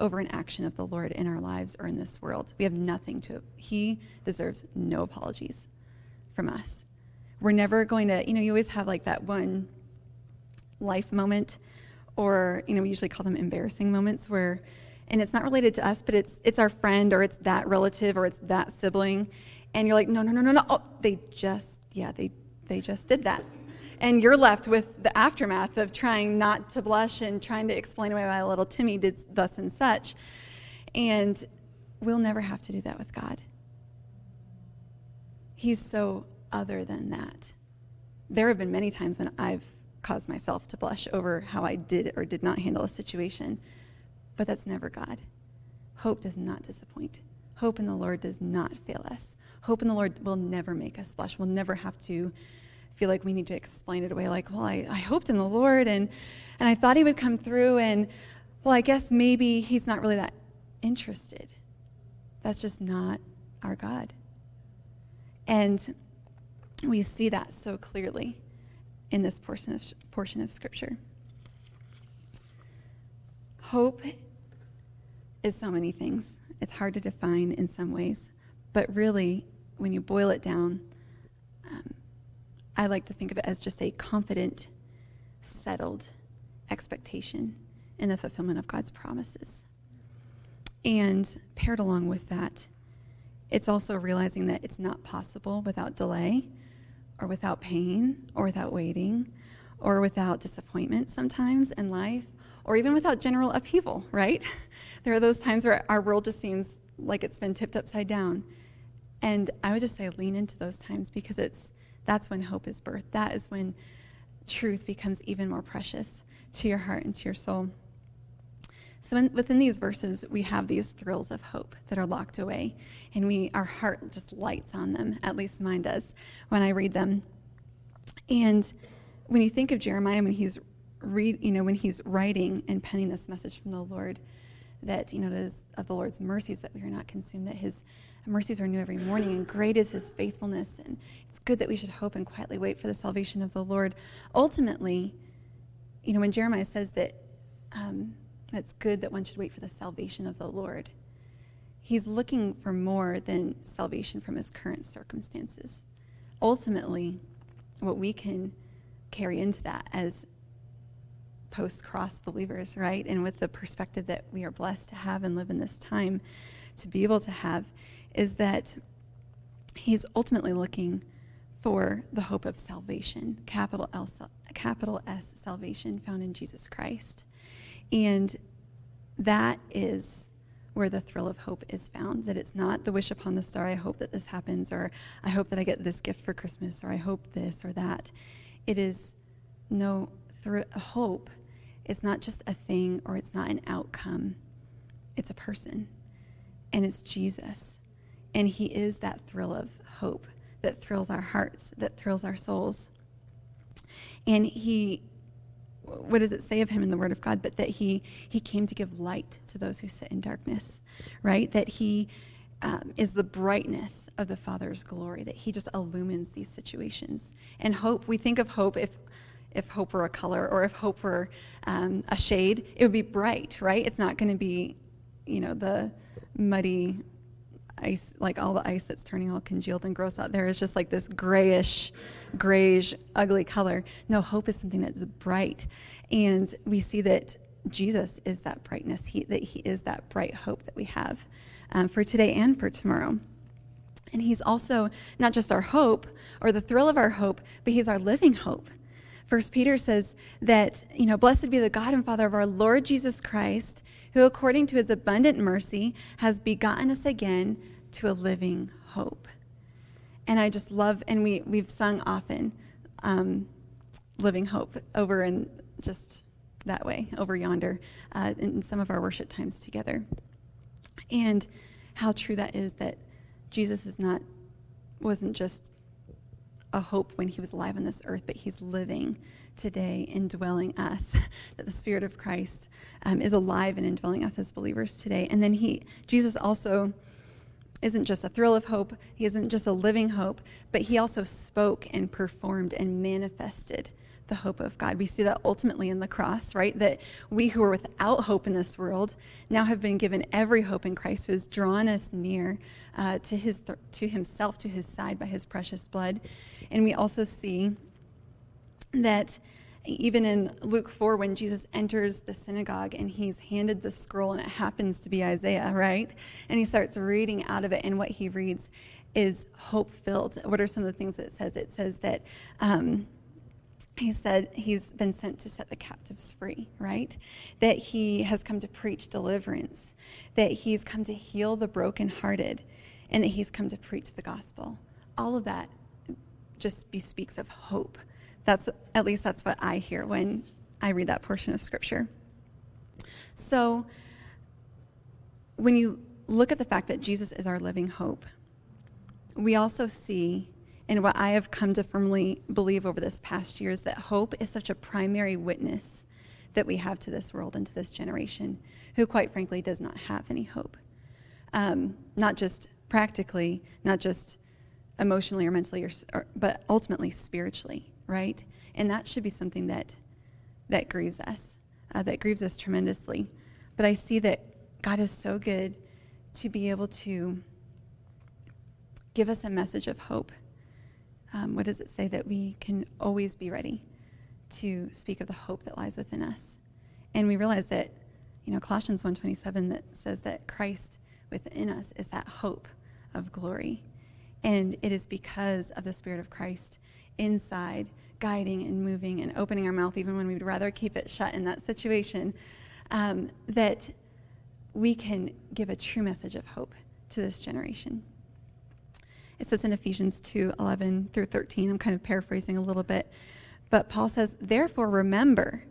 [0.00, 2.52] over an action of the Lord in our lives or in this world.
[2.58, 5.68] We have nothing to, He deserves no apologies
[6.34, 6.84] from us.
[7.40, 9.68] We're never going to, you know, you always have like that one
[10.80, 11.58] life moment,
[12.16, 14.60] or, you know, we usually call them embarrassing moments where,
[15.08, 18.16] and it's not related to us, but it's, it's our friend or it's that relative
[18.16, 19.28] or it's that sibling.
[19.74, 20.62] And you're like, no, no, no, no, no.
[20.68, 22.30] Oh, they just, yeah, they,
[22.68, 23.44] they just did that
[24.02, 28.10] and you're left with the aftermath of trying not to blush and trying to explain
[28.10, 30.16] away why little Timmy did thus and such.
[30.92, 31.42] And
[32.00, 33.40] we'll never have to do that with God.
[35.54, 37.52] He's so other than that.
[38.28, 39.62] There have been many times when I've
[40.02, 43.60] caused myself to blush over how I did or did not handle a situation,
[44.36, 45.18] but that's never God.
[45.98, 47.20] Hope does not disappoint.
[47.54, 49.36] Hope in the Lord does not fail us.
[49.62, 51.38] Hope in the Lord will never make us blush.
[51.38, 52.30] We'll never have to
[52.96, 55.48] feel like we need to explain it away like, well, I, I hoped in the
[55.48, 56.08] Lord and,
[56.60, 58.06] and I thought he would come through, and
[58.62, 60.34] well, I guess maybe he's not really that
[60.82, 61.48] interested.
[62.42, 63.20] That's just not
[63.62, 64.12] our God.
[65.46, 65.94] And
[66.84, 68.36] we see that so clearly
[69.10, 70.96] in this portion of, portion of Scripture.
[73.60, 74.02] Hope
[75.42, 76.36] is so many things.
[76.60, 78.30] It's hard to define in some ways.
[78.72, 79.44] But really,
[79.82, 80.80] when you boil it down,
[81.68, 81.94] um,
[82.76, 84.68] I like to think of it as just a confident,
[85.42, 86.04] settled
[86.70, 87.56] expectation
[87.98, 89.64] in the fulfillment of God's promises.
[90.84, 92.68] And paired along with that,
[93.50, 96.46] it's also realizing that it's not possible without delay
[97.20, 99.32] or without pain or without waiting
[99.80, 102.24] or without disappointment sometimes in life
[102.64, 104.44] or even without general upheaval, right?
[105.04, 108.44] There are those times where our world just seems like it's been tipped upside down.
[109.22, 111.70] And I would just say lean into those times because it's
[112.04, 113.12] that's when hope is birthed.
[113.12, 113.74] That is when
[114.48, 117.70] truth becomes even more precious to your heart and to your soul.
[119.02, 122.74] So in, within these verses, we have these thrills of hope that are locked away,
[123.14, 125.18] and we our heart just lights on them.
[125.22, 126.12] At least mine does
[126.48, 127.22] when I read them.
[128.28, 128.70] And
[129.26, 130.58] when you think of Jeremiah, when he's
[131.00, 134.18] read, you know, when he's writing and penning this message from the Lord,
[134.82, 137.56] that you know it is of the Lord's mercies that we are not consumed, that
[137.56, 137.82] His
[138.26, 140.68] mercies are new every morning, and great is his faithfulness.
[140.84, 143.64] And it's good that we should hope and quietly wait for the salvation of the
[143.64, 143.94] Lord.
[144.34, 145.14] Ultimately,
[146.04, 147.14] you know, when Jeremiah says that
[147.72, 148.14] um,
[148.52, 150.90] it's good that one should wait for the salvation of the Lord,
[151.80, 155.84] he's looking for more than salvation from his current circumstances.
[156.40, 157.20] Ultimately,
[157.80, 158.52] what we can
[159.10, 160.26] carry into that as
[161.50, 163.04] post cross believers, right?
[163.06, 166.20] And with the perspective that we are blessed to have and live in this time,
[166.78, 167.64] to be able to have
[168.14, 168.76] is that
[169.74, 171.02] he's ultimately looking
[171.62, 174.08] for the hope of salvation, capital L,
[174.54, 177.24] capital S salvation found in Jesus Christ.
[177.92, 178.36] And
[179.18, 180.28] that is
[180.74, 182.26] where the thrill of hope is found.
[182.26, 184.90] That it's not the wish upon the star, I hope that this happens, or
[185.22, 188.10] I hope that I get this gift for Christmas, or I hope this or that.
[188.66, 189.12] It is
[189.70, 190.08] no
[190.42, 191.30] through hope.
[191.84, 194.36] It's not just a thing or it's not an outcome.
[195.16, 195.88] It's a person.
[196.72, 197.78] And it's Jesus.
[198.34, 200.26] And He is that thrill of hope
[200.62, 202.88] that thrills our hearts, that thrills our souls.
[204.26, 205.02] And He,
[205.82, 207.42] what does it say of Him in the Word of God?
[207.42, 210.80] But that He, he came to give light to those who sit in darkness,
[211.22, 211.50] right?
[211.52, 212.08] That He
[212.62, 217.32] um, is the brightness of the Father's glory, that He just illumines these situations.
[217.60, 218.90] And hope, we think of hope if
[219.54, 221.28] if hope were a color or if hope were
[221.66, 223.86] um, a shade, it would be bright, right?
[223.86, 224.76] It's not going to be,
[225.26, 225.90] you know, the
[226.36, 226.98] muddy
[227.78, 230.76] ice, like all the ice that's turning all congealed and gross out there is just
[230.76, 231.92] like this grayish,
[232.38, 233.84] grayish, ugly color.
[234.08, 235.66] No, hope is something that's bright.
[236.10, 237.36] And we see that
[237.68, 241.26] Jesus is that brightness, he, that he is that bright hope that we have
[241.72, 243.18] um, for today and for tomorrow.
[244.12, 246.06] And he's also not just our hope
[246.40, 248.68] or the thrill of our hope, but he's our living hope.
[249.32, 252.84] First Peter says that, you know, blessed be the God and Father of our Lord
[252.84, 257.56] Jesus Christ, who according to his abundant mercy has begotten us again
[257.92, 259.26] to a living hope.
[260.26, 262.52] And I just love, and we, we've sung often
[263.02, 263.48] um,
[264.18, 265.48] Living Hope over in
[265.80, 266.24] just
[266.66, 267.80] that way, over yonder,
[268.14, 270.04] uh, in some of our worship times together.
[271.10, 271.46] And
[271.94, 272.98] how true that is that
[273.48, 274.20] Jesus is not,
[275.00, 275.71] wasn't just
[276.72, 279.18] a hope when he was alive on this earth, but he's living
[279.56, 281.02] today, indwelling us.
[281.56, 282.68] that the Spirit of Christ
[283.04, 285.28] um, is alive and indwelling us as believers today.
[285.30, 286.92] And then he, Jesus also
[287.80, 291.24] isn't just a thrill of hope, he isn't just a living hope, but he also
[291.24, 293.90] spoke and performed and manifested
[294.32, 294.96] the hope of God.
[294.96, 296.76] We see that ultimately in the cross, right?
[296.78, 299.14] That we who are without hope in this world
[299.50, 302.58] now have been given every hope in Christ who has drawn us near
[302.96, 306.18] uh, to, his th- to himself, to his side by his precious blood.
[306.70, 307.72] And we also see
[308.94, 309.38] that
[309.84, 314.40] even in Luke 4, when Jesus enters the synagogue and he's handed the scroll, and
[314.40, 316.10] it happens to be Isaiah, right?
[316.48, 318.70] And he starts reading out of it, and what he reads
[319.14, 320.40] is hope filled.
[320.46, 321.54] What are some of the things that it says?
[321.54, 322.22] It says that.
[322.60, 323.06] Um,
[324.02, 327.16] he said he's been sent to set the captives free, right?
[327.60, 329.94] That he has come to preach deliverance,
[330.34, 332.62] that he's come to heal the brokenhearted,
[333.10, 334.78] and that he's come to preach the gospel.
[335.16, 335.68] All of that
[336.58, 337.98] just bespeaks of hope.
[338.44, 340.44] That's at least that's what I hear when
[340.80, 342.08] I read that portion of scripture.
[343.34, 343.86] So
[345.56, 348.24] when you look at the fact that Jesus is our living hope,
[349.34, 350.51] we also see
[350.88, 354.34] and what I have come to firmly believe over this past year is that hope
[354.40, 356.04] is such a primary witness
[356.54, 358.58] that we have to this world and to this generation,
[358.96, 360.76] who, quite frankly, does not have any hope.
[361.52, 364.38] Um, not just practically, not just
[364.98, 368.44] emotionally or mentally, or, or, but ultimately spiritually, right?
[368.74, 369.94] And that should be something that
[370.68, 371.48] that grieves us,
[371.94, 373.28] uh, that grieves us tremendously.
[373.76, 374.40] But I see that
[374.80, 375.74] God is so good
[376.34, 377.42] to be able to
[379.14, 380.32] give us a message of hope
[381.32, 382.08] um, what does it say?
[382.08, 383.82] That we can always be ready
[384.50, 386.56] to speak of the hope that lies within us.
[387.14, 387.90] And we realize that,
[388.44, 390.98] you know, Colossians 1.27 that says that Christ
[391.30, 392.68] within us is that hope
[393.14, 393.82] of glory.
[394.44, 396.78] And it is because of the Spirit of Christ
[397.18, 401.34] inside, guiding and moving and opening our mouth, even when we'd rather keep it shut
[401.34, 402.34] in that situation,
[402.90, 403.88] um, that
[404.74, 406.74] we can give a true message of hope
[407.10, 408.02] to this generation.
[409.42, 411.68] It says in Ephesians 2 11 through 13.
[411.68, 413.10] I'm kind of paraphrasing a little bit.
[413.70, 415.64] But Paul says, Therefore, remember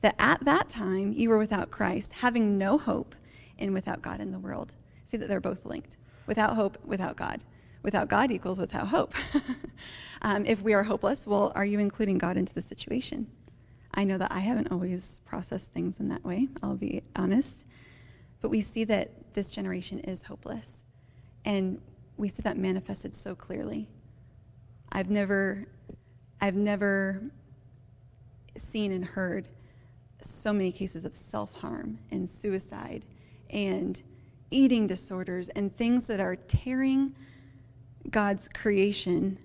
[0.00, 3.14] that at that time you were without Christ, having no hope,
[3.60, 4.74] and without God in the world.
[5.06, 5.96] See that they're both linked.
[6.26, 7.44] Without hope, without God.
[7.84, 9.14] Without God equals without hope.
[10.22, 13.28] um, if we are hopeless, well, are you including God into the situation?
[13.94, 17.66] I know that I haven't always processed things in that way, I'll be honest.
[18.40, 20.82] But we see that this generation is hopeless.
[21.44, 21.80] And
[22.22, 23.88] we see that manifested so clearly.
[24.92, 25.66] I've never,
[26.40, 27.20] I've never
[28.56, 29.48] seen and heard
[30.22, 33.04] so many cases of self harm and suicide
[33.50, 34.00] and
[34.52, 37.12] eating disorders and things that are tearing
[38.08, 39.36] God's creation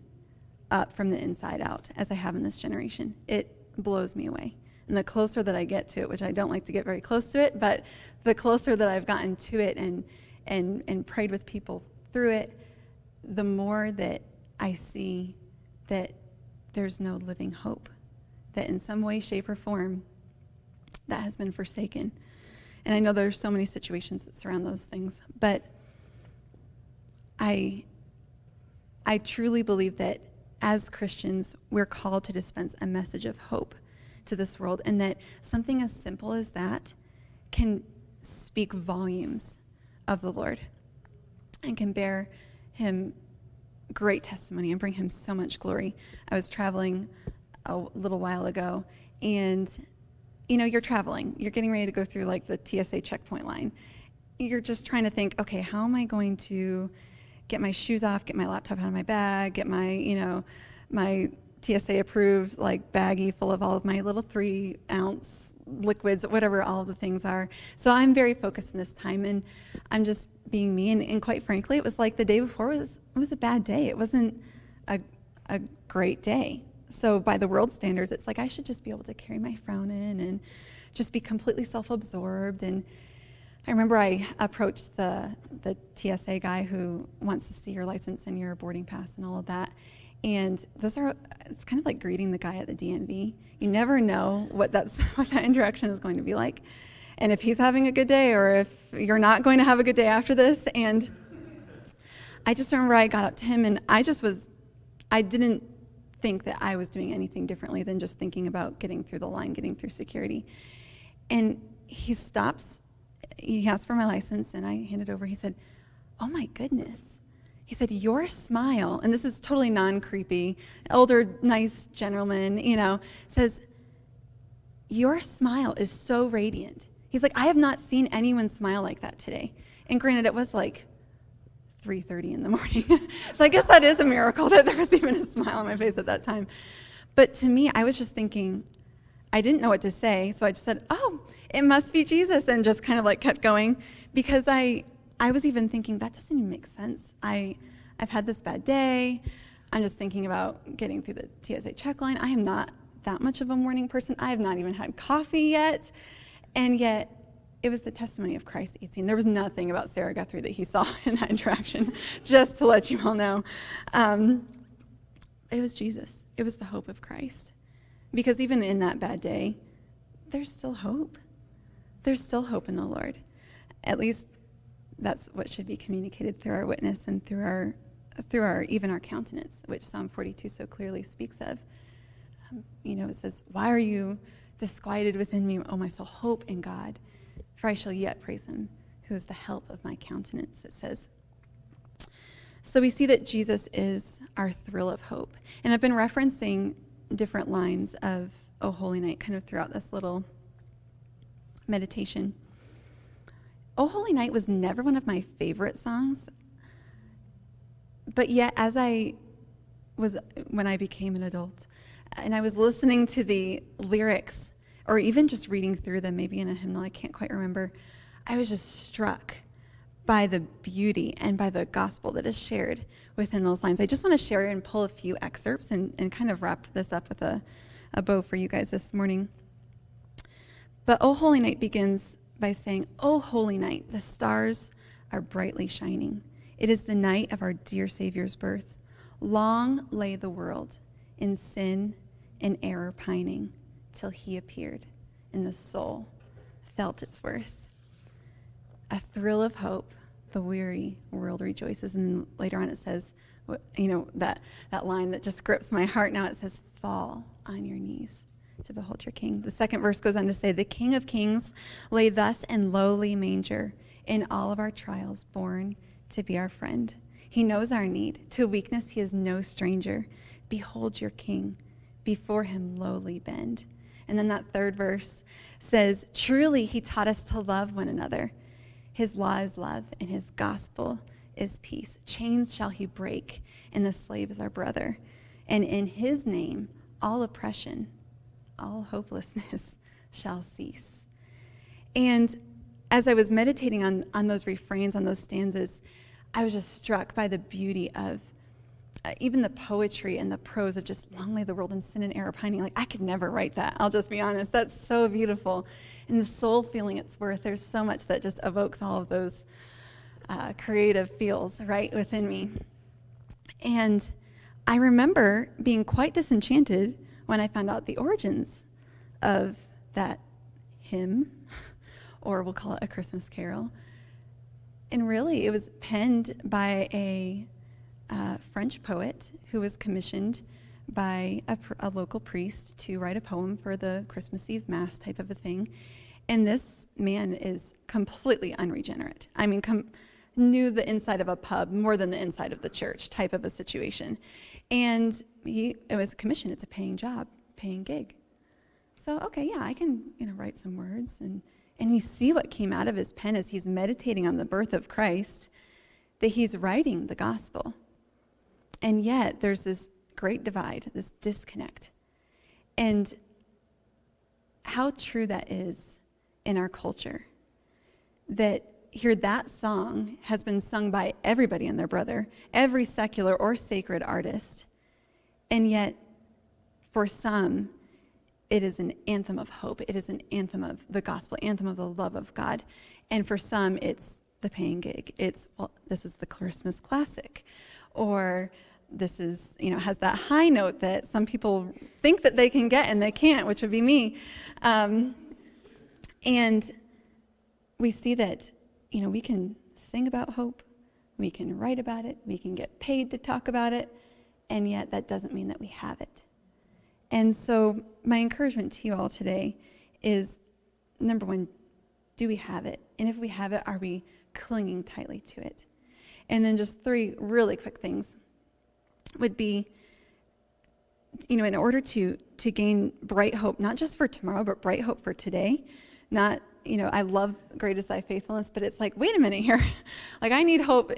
[0.70, 3.16] up from the inside out, as I have in this generation.
[3.28, 4.56] It blows me away.
[4.88, 7.02] And the closer that I get to it, which I don't like to get very
[7.02, 7.84] close to it, but
[8.24, 10.04] the closer that I've gotten to it and,
[10.46, 11.82] and, and prayed with people
[12.14, 12.54] through it,
[13.28, 14.22] the more that
[14.60, 15.36] I see
[15.88, 16.14] that
[16.74, 17.90] there's no living hope,
[18.54, 20.04] that in some way, shape, or form,
[21.08, 22.12] that has been forsaken.
[22.86, 25.66] And I know there's so many situations that surround those things, but
[27.40, 27.84] I,
[29.06, 30.22] I truly believe that
[30.62, 33.76] as Christians, we're called to dispense a message of hope
[34.26, 36.94] to this world, and that something as simple as that
[37.52, 37.84] can
[38.22, 39.58] speak volumes
[40.08, 40.60] of the Lord
[41.64, 42.30] and can bear
[42.78, 43.12] him
[43.94, 45.96] great testimony and bring him so much glory.
[46.30, 47.10] I was traveling
[47.66, 48.84] a little while ago,
[49.22, 49.86] and
[50.48, 53.72] you know, you're traveling, you're getting ready to go through like the TSA checkpoint line.
[54.40, 56.90] You're just trying to think, okay, how am I going to
[57.48, 60.44] get my shoes off, get my laptop out of my bag, get my, you know,
[60.90, 61.30] my
[61.64, 65.47] TSA approved like baggie full of all of my little three ounce
[65.82, 67.50] liquids, whatever all the things are.
[67.76, 69.44] So I'm very focused in this time, and
[69.92, 70.92] I'm just being me.
[70.92, 73.88] And, and quite frankly, it was like the day before was was a bad day.
[73.88, 74.42] It wasn't
[74.88, 75.00] a
[75.50, 76.62] a great day.
[76.90, 79.56] So by the world standards, it's like I should just be able to carry my
[79.66, 80.40] frown in and
[80.94, 82.64] just be completely self-absorbed.
[82.64, 82.84] And
[83.68, 88.40] I remember I approached the the TSA guy who wants to see your license and
[88.40, 89.72] your boarding pass and all of that.
[90.24, 91.16] And those are,
[91.46, 93.34] it's kind of like greeting the guy at the DMV.
[93.60, 96.62] You never know what, that's, what that interaction is going to be like.
[97.18, 99.84] And if he's having a good day or if you're not going to have a
[99.84, 100.66] good day after this.
[100.76, 101.10] And
[102.46, 104.48] I just remember I got up to him and I just was,
[105.12, 105.64] I didn't
[106.22, 109.54] think that I was doing anything differently than just thinking about getting through the line,
[109.54, 110.46] getting through security.
[111.30, 112.82] And he stops,
[113.38, 115.26] he asks for my license, and I handed over.
[115.26, 115.56] He said,
[116.20, 117.17] Oh my goodness.
[117.68, 120.58] He said, Your smile, and this is totally non creepy,
[120.90, 123.62] older, nice gentleman, you know, says,
[124.88, 126.86] Your smile is so radiant.
[127.10, 129.54] He's like, I have not seen anyone smile like that today.
[129.88, 130.86] And granted, it was like
[131.86, 132.86] 3:30 in the morning.
[133.36, 135.76] so I guess that is a miracle that there was even a smile on my
[135.76, 136.48] face at that time.
[137.16, 138.64] But to me, I was just thinking,
[139.34, 142.48] I didn't know what to say, so I just said, "Oh, it must be Jesus,"
[142.48, 143.76] and just kind of like kept going
[144.14, 144.86] because I
[145.20, 147.02] I was even thinking that doesn't even make sense.
[147.24, 147.56] I
[148.00, 149.22] I've had this bad day.
[149.74, 152.18] I'm just thinking about getting through the TSA check line.
[152.18, 152.70] I am not
[153.04, 154.16] that much of a morning person.
[154.20, 155.92] I have not even had coffee yet.
[156.56, 157.12] And yet,
[157.64, 159.06] it was the testimony of Christ 18.
[159.06, 161.94] There was nothing about Sarah Guthrie that he saw in that interaction,
[162.24, 163.44] just to let you all know.
[163.94, 164.48] Um,
[165.50, 167.54] it was Jesus, it was the hope of Christ.
[168.14, 169.58] Because even in that bad day,
[170.30, 171.18] there's still hope.
[172.04, 173.18] There's still hope in the Lord.
[173.84, 174.26] At least
[175.00, 177.76] that's what should be communicated through our witness and through our
[178.30, 181.60] through our even our countenance, which Psalm 42 so clearly speaks of.
[182.52, 184.18] Um, you know, it says, "Why are you
[184.58, 186.06] disquieted within me, O my soul?
[186.06, 187.00] Hope in God,
[187.56, 188.70] for I shall yet praise Him,
[189.04, 191.08] who is the help of my countenance." It says.
[192.64, 196.74] So we see that Jesus is our thrill of hope, and I've been referencing
[197.14, 198.32] different lines of
[198.62, 200.24] "O Holy Night" kind of throughout this little
[201.68, 202.34] meditation.
[203.78, 206.28] Oh Holy Night was never one of my favorite songs.
[208.14, 209.14] But yet, as I
[209.98, 210.18] was,
[210.48, 211.68] when I became an adult,
[212.14, 214.54] and I was listening to the lyrics,
[214.88, 217.72] or even just reading through them, maybe in a hymnal, I can't quite remember,
[218.26, 219.36] I was just struck
[220.06, 222.86] by the beauty and by the gospel that is shared
[223.18, 223.80] within those lines.
[223.80, 226.66] I just want to share and pull a few excerpts and, and kind of wrap
[226.74, 227.42] this up with a,
[227.94, 229.28] a bow for you guys this morning.
[230.86, 234.72] But O Holy Night begins by saying, O holy night, the stars
[235.12, 236.22] are brightly shining.
[236.58, 238.66] It is the night of our dear Savior's birth.
[239.20, 240.78] Long lay the world
[241.18, 241.96] in sin
[242.42, 243.52] and error pining
[243.94, 244.86] till he appeared,
[245.34, 246.08] and the soul
[246.76, 247.52] felt its worth.
[248.92, 249.94] A thrill of hope,
[250.32, 251.96] the weary world rejoices.
[251.96, 253.14] And later on it says,
[253.76, 257.66] you know, that, that line that just grips my heart now, it says, fall on
[257.66, 258.27] your knees
[258.64, 259.42] to behold your king.
[259.42, 261.52] The second verse goes on to say, The King of Kings
[261.92, 263.74] lay thus in lowly manger,
[264.06, 265.76] in all of our trials, born
[266.10, 266.94] to be our friend.
[267.30, 268.30] He knows our need.
[268.32, 270.08] To weakness, he is no stranger.
[270.50, 271.58] Behold your king.
[272.04, 273.66] Before him, lowly bend.
[274.08, 275.22] And then that third verse
[275.60, 278.32] says, Truly, he taught us to love one another.
[278.94, 281.00] His law is love, and his gospel
[281.36, 281.98] is peace.
[282.06, 283.44] Chains shall he break,
[283.74, 284.98] and the slave is our brother.
[285.48, 286.70] And in his name,
[287.02, 287.88] all oppression
[288.60, 289.78] all hopelessness
[290.12, 291.04] shall cease.
[291.96, 292.36] And
[292.92, 295.82] as I was meditating on, on those refrains, on those stanzas,
[296.34, 298.22] I was just struck by the beauty of
[299.04, 302.04] uh, even the poetry and the prose of just long lay the world in sin
[302.04, 302.62] and error pining.
[302.62, 303.76] Like, I could never write that.
[303.80, 304.52] I'll just be honest.
[304.52, 305.66] That's so beautiful.
[306.10, 309.44] And the soul feeling its worth, there's so much that just evokes all of those
[310.30, 312.50] uh, creative feels right within me.
[313.62, 314.06] And
[314.66, 316.98] I remember being quite disenchanted
[317.28, 318.64] when I found out the origins
[319.22, 319.56] of
[319.94, 320.20] that
[320.80, 321.32] hymn,
[322.22, 323.70] or we'll call it a Christmas carol.
[324.92, 327.46] And really, it was penned by a
[328.10, 330.42] uh, French poet who was commissioned
[330.94, 335.20] by a, a, local priest to write a poem for the Christmas Eve Mass type
[335.20, 335.70] of a thing.
[336.30, 339.28] And this man is completely unregenerate.
[339.36, 339.90] I mean, com-
[340.38, 343.44] knew the inside of a pub more than the inside of the church type of
[343.44, 344.18] a situation.
[344.70, 348.14] And he, it was a commission, it's a paying job, paying gig.
[348.98, 351.18] So, okay, yeah, I can, you know, write some words.
[351.22, 351.42] And,
[351.80, 354.74] and you see what came out of his pen as he's meditating on the birth
[354.74, 355.50] of Christ,
[356.20, 357.74] that he's writing the gospel.
[358.82, 361.92] And yet, there's this great divide, this disconnect.
[362.78, 363.16] And
[364.64, 365.96] how true that is
[366.46, 367.22] in our culture.
[368.28, 368.66] That
[368.98, 374.04] here, that song has been sung by everybody and their brother, every secular or sacred
[374.04, 374.66] artist.
[375.50, 375.96] And yet,
[376.92, 377.70] for some,
[378.50, 379.82] it is an anthem of hope.
[379.88, 382.64] It is an anthem of the gospel, anthem of the love of God.
[383.12, 385.14] And for some, it's the paying gig.
[385.18, 387.46] It's, well, this is the Christmas classic.
[387.94, 388.50] Or
[388.92, 392.70] this is, you know, has that high note that some people think that they can
[392.70, 394.18] get and they can't, which would be me.
[394.62, 395.16] Um,
[396.26, 396.72] and
[397.80, 398.50] we see that,
[398.98, 399.56] you know, we can
[399.92, 400.64] sing about hope,
[401.20, 403.94] we can write about it, we can get paid to talk about it,
[404.50, 406.24] and yet that doesn't mean that we have it.
[407.12, 409.56] And so, my encouragement to you all today
[410.02, 410.40] is
[411.00, 411.48] number one,
[412.16, 412.80] do we have it?
[412.98, 415.60] And if we have it, are we clinging tightly to it?
[416.30, 418.18] And then just three really quick things
[419.20, 419.68] would be
[421.30, 424.82] you know, in order to to gain bright hope, not just for tomorrow, but bright
[424.82, 425.66] hope for today,
[426.10, 429.44] not, you know, I love great is thy faithfulness, but it's like, wait a minute
[429.44, 429.64] here.
[430.22, 430.92] like I need hope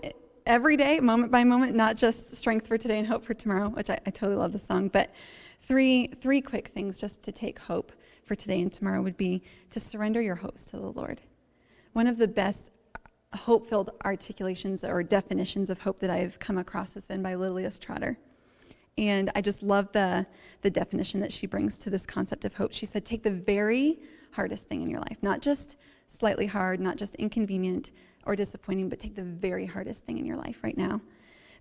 [0.46, 3.90] every day, moment by moment, not just strength for today and hope for tomorrow, which
[3.90, 4.88] I, I totally love the song.
[4.90, 5.12] But
[5.62, 7.92] three three quick things just to take hope
[8.26, 11.22] for today and tomorrow would be to surrender your hopes to the Lord.
[11.94, 12.72] One of the best
[13.34, 17.80] hope filled articulations or definitions of hope that I've come across has been by Lilias
[17.80, 18.18] Trotter.
[18.98, 20.26] And I just love the,
[20.62, 22.74] the definition that she brings to this concept of hope.
[22.74, 24.00] She said, Take the very
[24.32, 25.78] hardest thing in your life, not just
[26.20, 27.92] slightly hard, not just inconvenient
[28.26, 31.02] or disappointing, but take the very hardest thing in your life right now,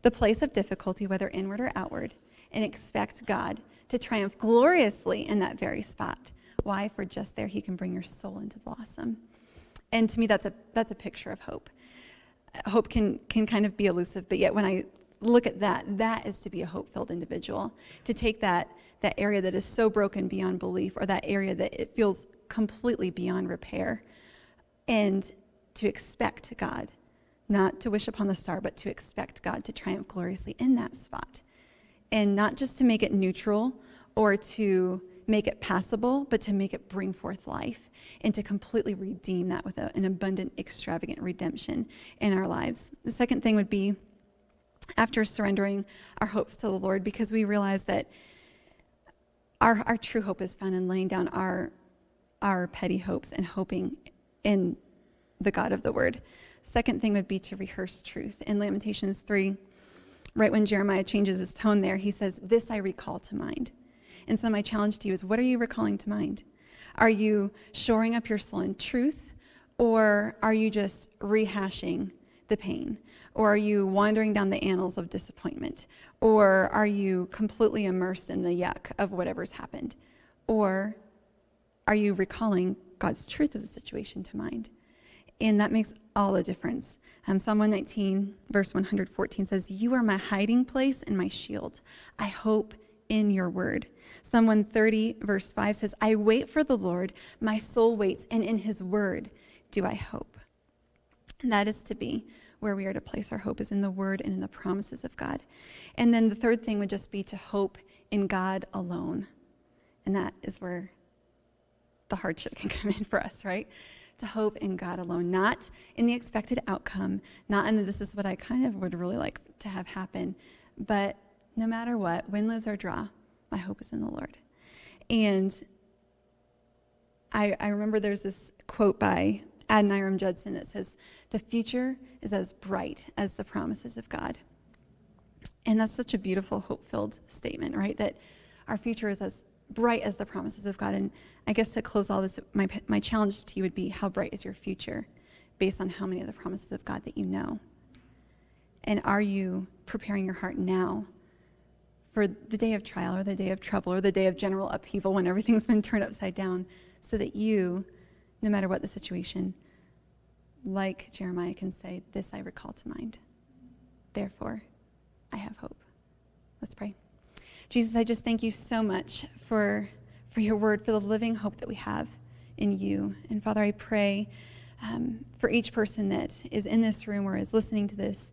[0.03, 2.15] the place of difficulty, whether inward or outward,
[2.53, 6.19] and expect God to triumph gloriously in that very spot.
[6.63, 6.89] Why?
[6.89, 9.17] For just there, He can bring your soul into blossom.
[9.93, 11.71] And to me, that's a, that's a picture of hope.
[12.67, 14.85] Hope can, can kind of be elusive, but yet when I
[15.21, 17.73] look at that, that is to be a hope filled individual.
[18.05, 18.69] To take that,
[19.01, 23.11] that area that is so broken beyond belief, or that area that it feels completely
[23.11, 24.03] beyond repair,
[24.87, 25.33] and
[25.75, 26.91] to expect God,
[27.49, 30.97] not to wish upon the star, but to expect God to triumph gloriously in that
[30.97, 31.41] spot.
[32.11, 33.75] And not just to make it neutral
[34.17, 37.91] or to make it passable, but to make it bring forth life
[38.23, 41.87] and to completely redeem that with a, an abundant, extravagant redemption
[42.21, 42.91] in our lives.
[43.05, 43.95] The second thing would be
[44.97, 45.85] after surrendering
[46.21, 48.09] our hopes to the Lord because we realize that
[49.61, 51.71] our, our true hope is found in laying down our,
[52.43, 53.97] our petty hopes and hoping
[54.45, 54.77] in
[55.41, 56.21] the God of the Word.
[56.73, 58.43] Second thing would be to rehearse truth.
[58.43, 59.57] In Lamentations 3,
[60.35, 63.71] right when Jeremiah changes his tone there, he says, This I recall to mind.
[64.27, 66.43] And so my challenge to you is what are you recalling to mind?
[66.97, 69.33] Are you shoring up your soul in truth,
[69.79, 72.11] or are you just rehashing
[72.49, 72.99] the pain?
[73.35, 75.87] Or are you wandering down the annals of disappointment?
[76.21, 79.95] Or are you completely immersed in the yuck of whatever's happened?
[80.49, 80.97] Or
[81.89, 84.69] are you recalling God's truth of the situation to mind?
[85.41, 86.99] And that makes all the difference.
[87.27, 91.81] Um, Psalm 119, verse 114 says, You are my hiding place and my shield.
[92.19, 92.75] I hope
[93.09, 93.87] in your word.
[94.23, 98.59] Psalm 130, verse 5 says, I wait for the Lord, my soul waits, and in
[98.59, 99.31] his word
[99.71, 100.37] do I hope.
[101.41, 102.27] And that is to be
[102.61, 105.05] where we are to place our hope is in the word and in the promises
[105.05, 105.43] of God.
[105.95, 107.79] And then the third thing would just be to hope
[108.11, 109.27] in God alone.
[110.05, 110.91] And that is where
[112.09, 113.69] the hardship can come in for us, right?
[114.19, 118.27] To hope in God alone, not in the expected outcome, not in this is what
[118.27, 120.35] I kind of would really like to have happen,
[120.77, 121.17] but
[121.57, 123.09] no matter what, win, lose, or draw,
[123.51, 124.39] my hope is in the Lord.
[125.11, 125.55] And
[127.33, 130.95] I, I remember there's this quote by Adoniram Judson that says,
[131.31, 134.39] The future is as bright as the promises of God.
[135.67, 137.97] And that's such a beautiful, hope filled statement, right?
[137.99, 138.17] That
[138.69, 140.95] our future is as bright as the promises of God.
[140.95, 141.11] And
[141.47, 144.33] I guess to close all this, my, my challenge to you would be how bright
[144.33, 145.07] is your future
[145.59, 147.59] based on how many of the promises of God that you know?
[148.85, 151.05] And are you preparing your heart now
[152.13, 154.71] for the day of trial or the day of trouble or the day of general
[154.71, 156.67] upheaval when everything's been turned upside down
[157.03, 157.85] so that you
[158.43, 159.55] no matter what the situation,
[160.65, 163.19] like Jeremiah can say, This I recall to mind.
[164.13, 164.63] Therefore,
[165.33, 165.79] I have hope.
[166.61, 166.95] Let's pray.
[167.71, 169.91] Jesus, I just thank you so much for,
[170.31, 172.09] for your word, for the living hope that we have
[172.57, 173.15] in you.
[173.29, 174.27] And Father, I pray
[174.83, 178.33] um, for each person that is in this room or is listening to this,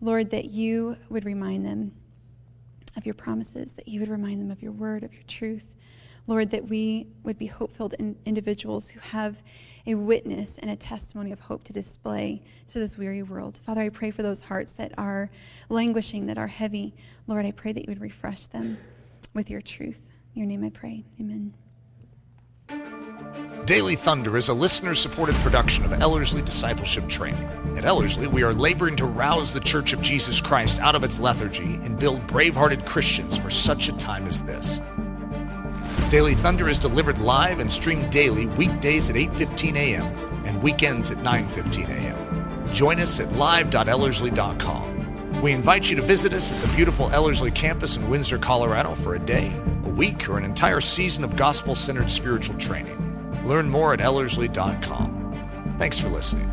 [0.00, 1.92] Lord, that you would remind them
[2.96, 5.66] of your promises, that you would remind them of your word, of your truth,
[6.26, 9.40] Lord, that we would be hope filled in individuals who have
[9.86, 13.58] a witness and a testimony of hope to display to this weary world.
[13.64, 15.30] Father, I pray for those hearts that are
[15.68, 16.94] languishing, that are heavy.
[17.26, 18.78] Lord, I pray that you would refresh them
[19.34, 20.00] with your truth.
[20.34, 21.04] In your name I pray.
[21.20, 21.54] Amen.
[23.66, 27.48] Daily Thunder is a listener supported production of Ellerslie Discipleship Training.
[27.76, 31.18] At Ellerslie, we are laboring to rouse the Church of Jesus Christ out of its
[31.18, 34.80] lethargy and build brave hearted Christians for such a time as this.
[36.14, 40.04] Daily Thunder is delivered live and streamed daily weekdays at 8:15 a.m.
[40.46, 42.72] and weekends at 9:15 a.m.
[42.72, 45.42] Join us at live.ellerslie.com.
[45.42, 49.16] We invite you to visit us at the beautiful Ellerslie campus in Windsor, Colorado for
[49.16, 49.52] a day,
[49.86, 53.42] a week, or an entire season of gospel-centered spiritual training.
[53.44, 55.74] Learn more at ellerslie.com.
[55.78, 56.48] Thanks for listening.